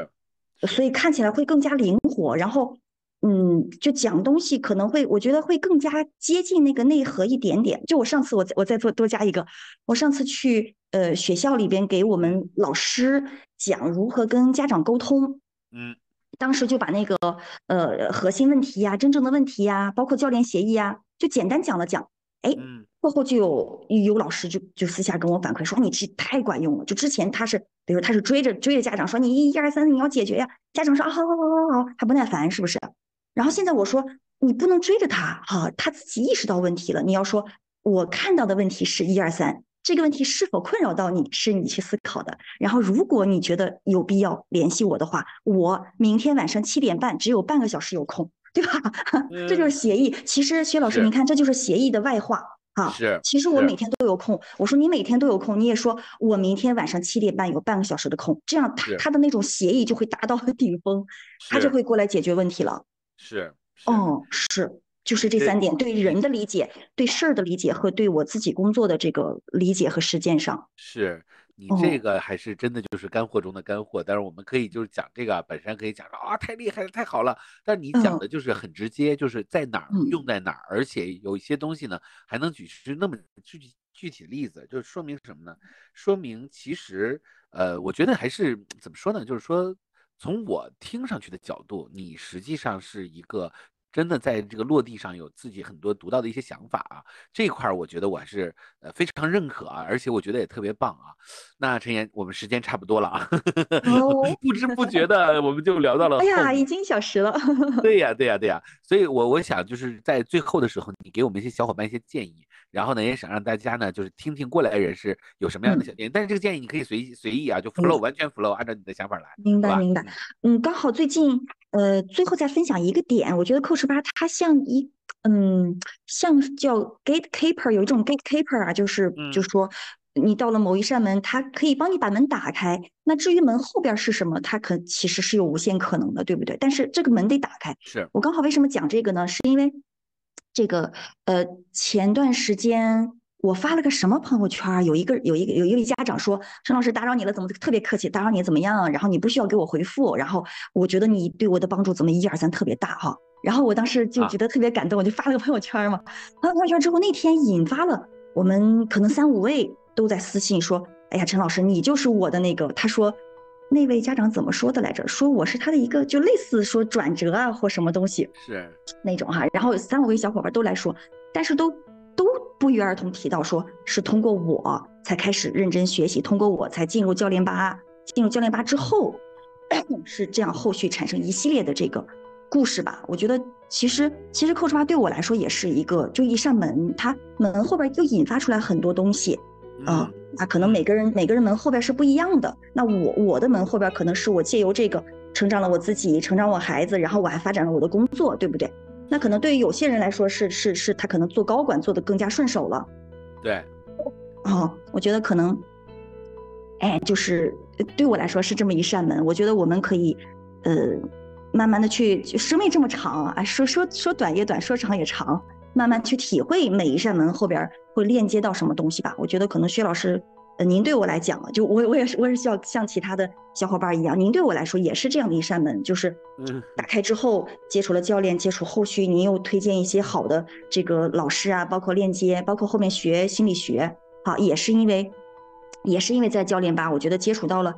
[0.69, 2.79] 所以看起来会更加灵活，然后。
[3.21, 5.91] 嗯，就讲东西可能会，我觉得会更加
[6.21, 7.83] 接近那个内核一点点。
[7.87, 9.45] 就我上次，我我再做多加一个，
[9.87, 13.25] 我上次去呃学校里边给我们老师
[13.57, 15.41] 讲如何跟家长沟通，
[15.73, 15.97] 嗯，
[16.39, 17.17] 当时就把那个
[17.67, 22.09] 呃核心问题呀、真正的问题呀，包括教练协议呀，就简单讲了讲。
[22.43, 22.55] 哎，
[23.01, 26.85] 过后就有有老师就就私下跟我反馈说，你这太管用了。
[26.85, 32.79] 就之前他是，比如他是追着追着家长说，你一一二三你要解决呀，家长说啊好好好好好，还不耐烦是不是？
[33.39, 34.05] 然后现在我说
[34.41, 37.03] 你不能追着他，哈，他自己意识到问题了。
[37.03, 37.45] 你要说，
[37.83, 42.37] 我看到的问题是一二三，这个问题是否困扰到你，是你去思考的。
[42.59, 48.73] 然后如果你觉得有必要联系我的话，我明天晚上七点半只有半个小时有空，对吧？
[49.49, 50.13] 这就是协议。
[50.25, 52.43] 其实薛老师，您看，这就是协议的外化，
[52.75, 52.91] 哈。
[52.91, 53.21] 是。
[53.23, 54.41] 其实我每天都有空。
[54.57, 61.07] 我说你每天都有空，你也说我明天晚上七点半有半个小时的空，这样他他的那种协议就会达到 顶峰，
[61.49, 62.83] 他就会过来解决问题了。
[63.19, 63.53] 是，
[63.87, 71.25] 嗯，是，就是这三点，对人的理解，对事儿的理解和对我自己工作的这个理解和实践上，是
[71.57, 74.03] 你这个还是真的就是干货中的干货。
[74.05, 77.37] 但是我们可以就是讲这个本身可以讲说啊，太厉害了，太好了。
[77.65, 85.57] 但你讲的就是很直接，就是在哪儿用在哪儿，而且有一些东西呢还能举出那么具体具体例子，就说明什么呢？
[85.93, 89.25] 说明其实呃，我觉得还是怎么说呢？
[89.25, 89.75] 就是说。
[90.19, 93.53] 从我听上去的角度，你实际上是一个
[93.91, 97.03] 真的在这个落地上有自己很多独到的一些想法啊，
[97.33, 101.15] 这一块儿我觉得我还是呃非常认可啊，而且我觉得也特别棒啊。
[101.57, 103.29] 那陈岩，我们时间差不多了啊，
[104.41, 107.33] 不知不觉的我们就聊到 了，哎呀，已经小时了。
[107.81, 116.09] 对呀， 对呀，对呀，所以我我想就是在最后的时候，你给我们一些小伙伴一些建议，然后呢，也想让大家呢，就是听听过来人是有什么样的小建议。
[116.09, 119.27] 但是这个建议你可以随随意啊，就 flow 完全 flow，按照你的想法来。
[119.37, 120.05] 明白明白。
[120.43, 121.41] 嗯，刚好最近
[121.71, 124.91] 呃，最后再分享一个点，我觉得 Coach 八它像一
[125.23, 129.71] 嗯，像叫 gatekeeper，有一种 gatekeeper 啊，就是就是说。
[130.15, 132.81] 你到了某一扇门，它可以帮你把门打开。
[133.05, 136.57] 那至于门后边是什么，它可其实是有无限可能的，对不对？
[136.59, 137.77] 但是这个门得打开。
[137.83, 139.29] 是我刚好为什么讲这个呢？
[139.29, 139.73] 是因为
[140.53, 140.93] 这个
[141.27, 148.09] 呃，前段时间我发了个什么朋友圈，有一个有一个有一位家长说：“陈老师打扰你了，怎么特别客气？
[148.09, 148.91] 打扰你怎么样？
[148.91, 150.17] 然后你不需要给我回复。
[150.17, 153.17] 然后我觉得你对我的帮助怎么一二三特别大哈。
[153.45, 156.01] 然后我当时就觉得特别感动，我就发了个朋友圈嘛。
[156.43, 159.71] 发了朋友圈之后，那天引发了我们可能三五位。
[159.95, 163.13] 都在私信说：“哎呀，陈老师，你就是我的那个。”他说
[163.71, 165.07] ：“那位家长怎么说的来着？
[165.07, 168.69] 说我是他的一个，就类似说转折啊，或什么东西是
[169.03, 170.95] 那种哈。”然后三五位小伙伴都来说，
[171.33, 171.71] 但是都
[172.17, 172.27] 都
[172.59, 177.79] 不约而同提到，说是通过我才开始认真学习，通过我才进入教练吧。
[178.15, 179.15] 进入教练吧之后，
[180.05, 182.05] 是这样，后续产生一系列的这个
[182.49, 183.03] 故事吧。
[183.07, 183.39] 我觉得
[183.69, 189.39] 其实其实 Coach 吧对我来说也是一个，就一扇门，它门后边又引发出来很多东西。
[189.85, 192.55] 啊，那可能每个人每个人门后边是不一样的。
[192.73, 195.03] 那我我的门后边可能是我借由这个
[195.33, 198.71] 成长了我自己，成长我孩子，然后我还发展了我的工作，对不对？
[199.09, 202.87] 那可能对于有些人来说是是是，他可能做高管做的更加顺手了。
[203.43, 203.65] 对，
[204.45, 205.59] 哦，我觉得可能，
[206.81, 207.55] 哎，就是
[207.97, 209.25] 对我来说是这么一扇门。
[209.25, 210.15] 我觉得我们可以，
[210.65, 210.75] 呃，
[211.53, 215.43] 慢慢的去，生命这么长啊，说说说短也短，说长也长。
[215.75, 219.15] 慢慢去体会每一扇门后边会链接到什么东西吧。
[219.19, 220.23] 我觉得可能薛老师，
[220.59, 226.17] 呃，您对我来讲，就我我也是我也是需要像其他的小伙伴一样，您对我来说也是这样的一扇门，就是
[226.77, 235.11] 打开之后接触了教练，接触后续您又推荐一些好的这个老师啊，包括链接，包括后面学心理学，好，也是因为
[235.85, 237.75] 也是因为在教练吧，我觉得接触到了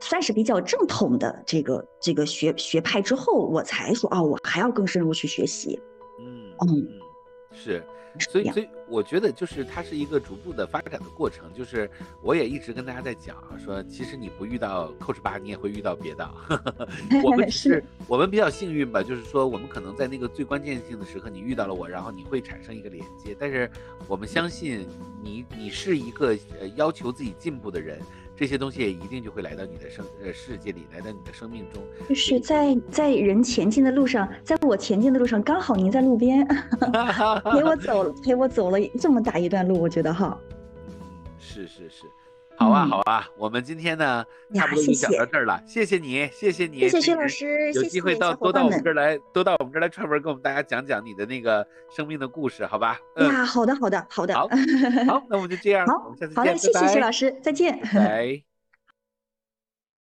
[0.00, 5.80] 算是比较正统的这个这个学学派之后，我才说哦，我还要更深入去学习。
[6.20, 7.01] 嗯嗯。
[7.54, 7.82] 是，
[8.18, 11.52] 所以所以我觉得就是它是一个逐步的发展的过程。
[11.54, 11.90] 就是
[12.22, 16.28] 我也一直跟大家在讲啊，说其实你不遇到 Coach 八，你也会遇到别的。
[17.22, 23.36] 我们 是，我们比较幸运吧，就是说我们可能在那个最关键性的时刻，你遇到了我，然后你会产生一个连接。
[23.38, 23.70] 但是
[24.08, 24.86] 我们相信
[25.22, 28.00] 你，你是一个呃要求自己进步的人。
[28.42, 31.80] 这些东西也一定就会来到你的生呃世界里，来到你的生命中。
[32.08, 36.44] 就是在在人前进的路上，在我前进的路上，刚好您在路边
[37.52, 40.36] 陪我走，陪我走了这么大一段路，我觉得哈。
[40.90, 40.92] 嗯，
[41.38, 42.06] 是是是。
[42.62, 45.60] 好啊，好啊，我们今天呢，差不多就讲到这儿了。
[45.66, 47.72] 谢谢你，谢谢你，谢谢薛老师。
[47.72, 53.00] 有机会到多到我们这儿来，多到我们这儿来串门，跟我们大家讲讲你的那个生命的故事，好吧？
[53.16, 54.34] 呀，好的，好的，好的。
[54.34, 54.48] 好，
[55.08, 55.84] 好，那我们就这样。
[55.90, 57.80] 好，下次再见好嘞，谢谢薛老师，再见。
[57.92, 58.51] 拜。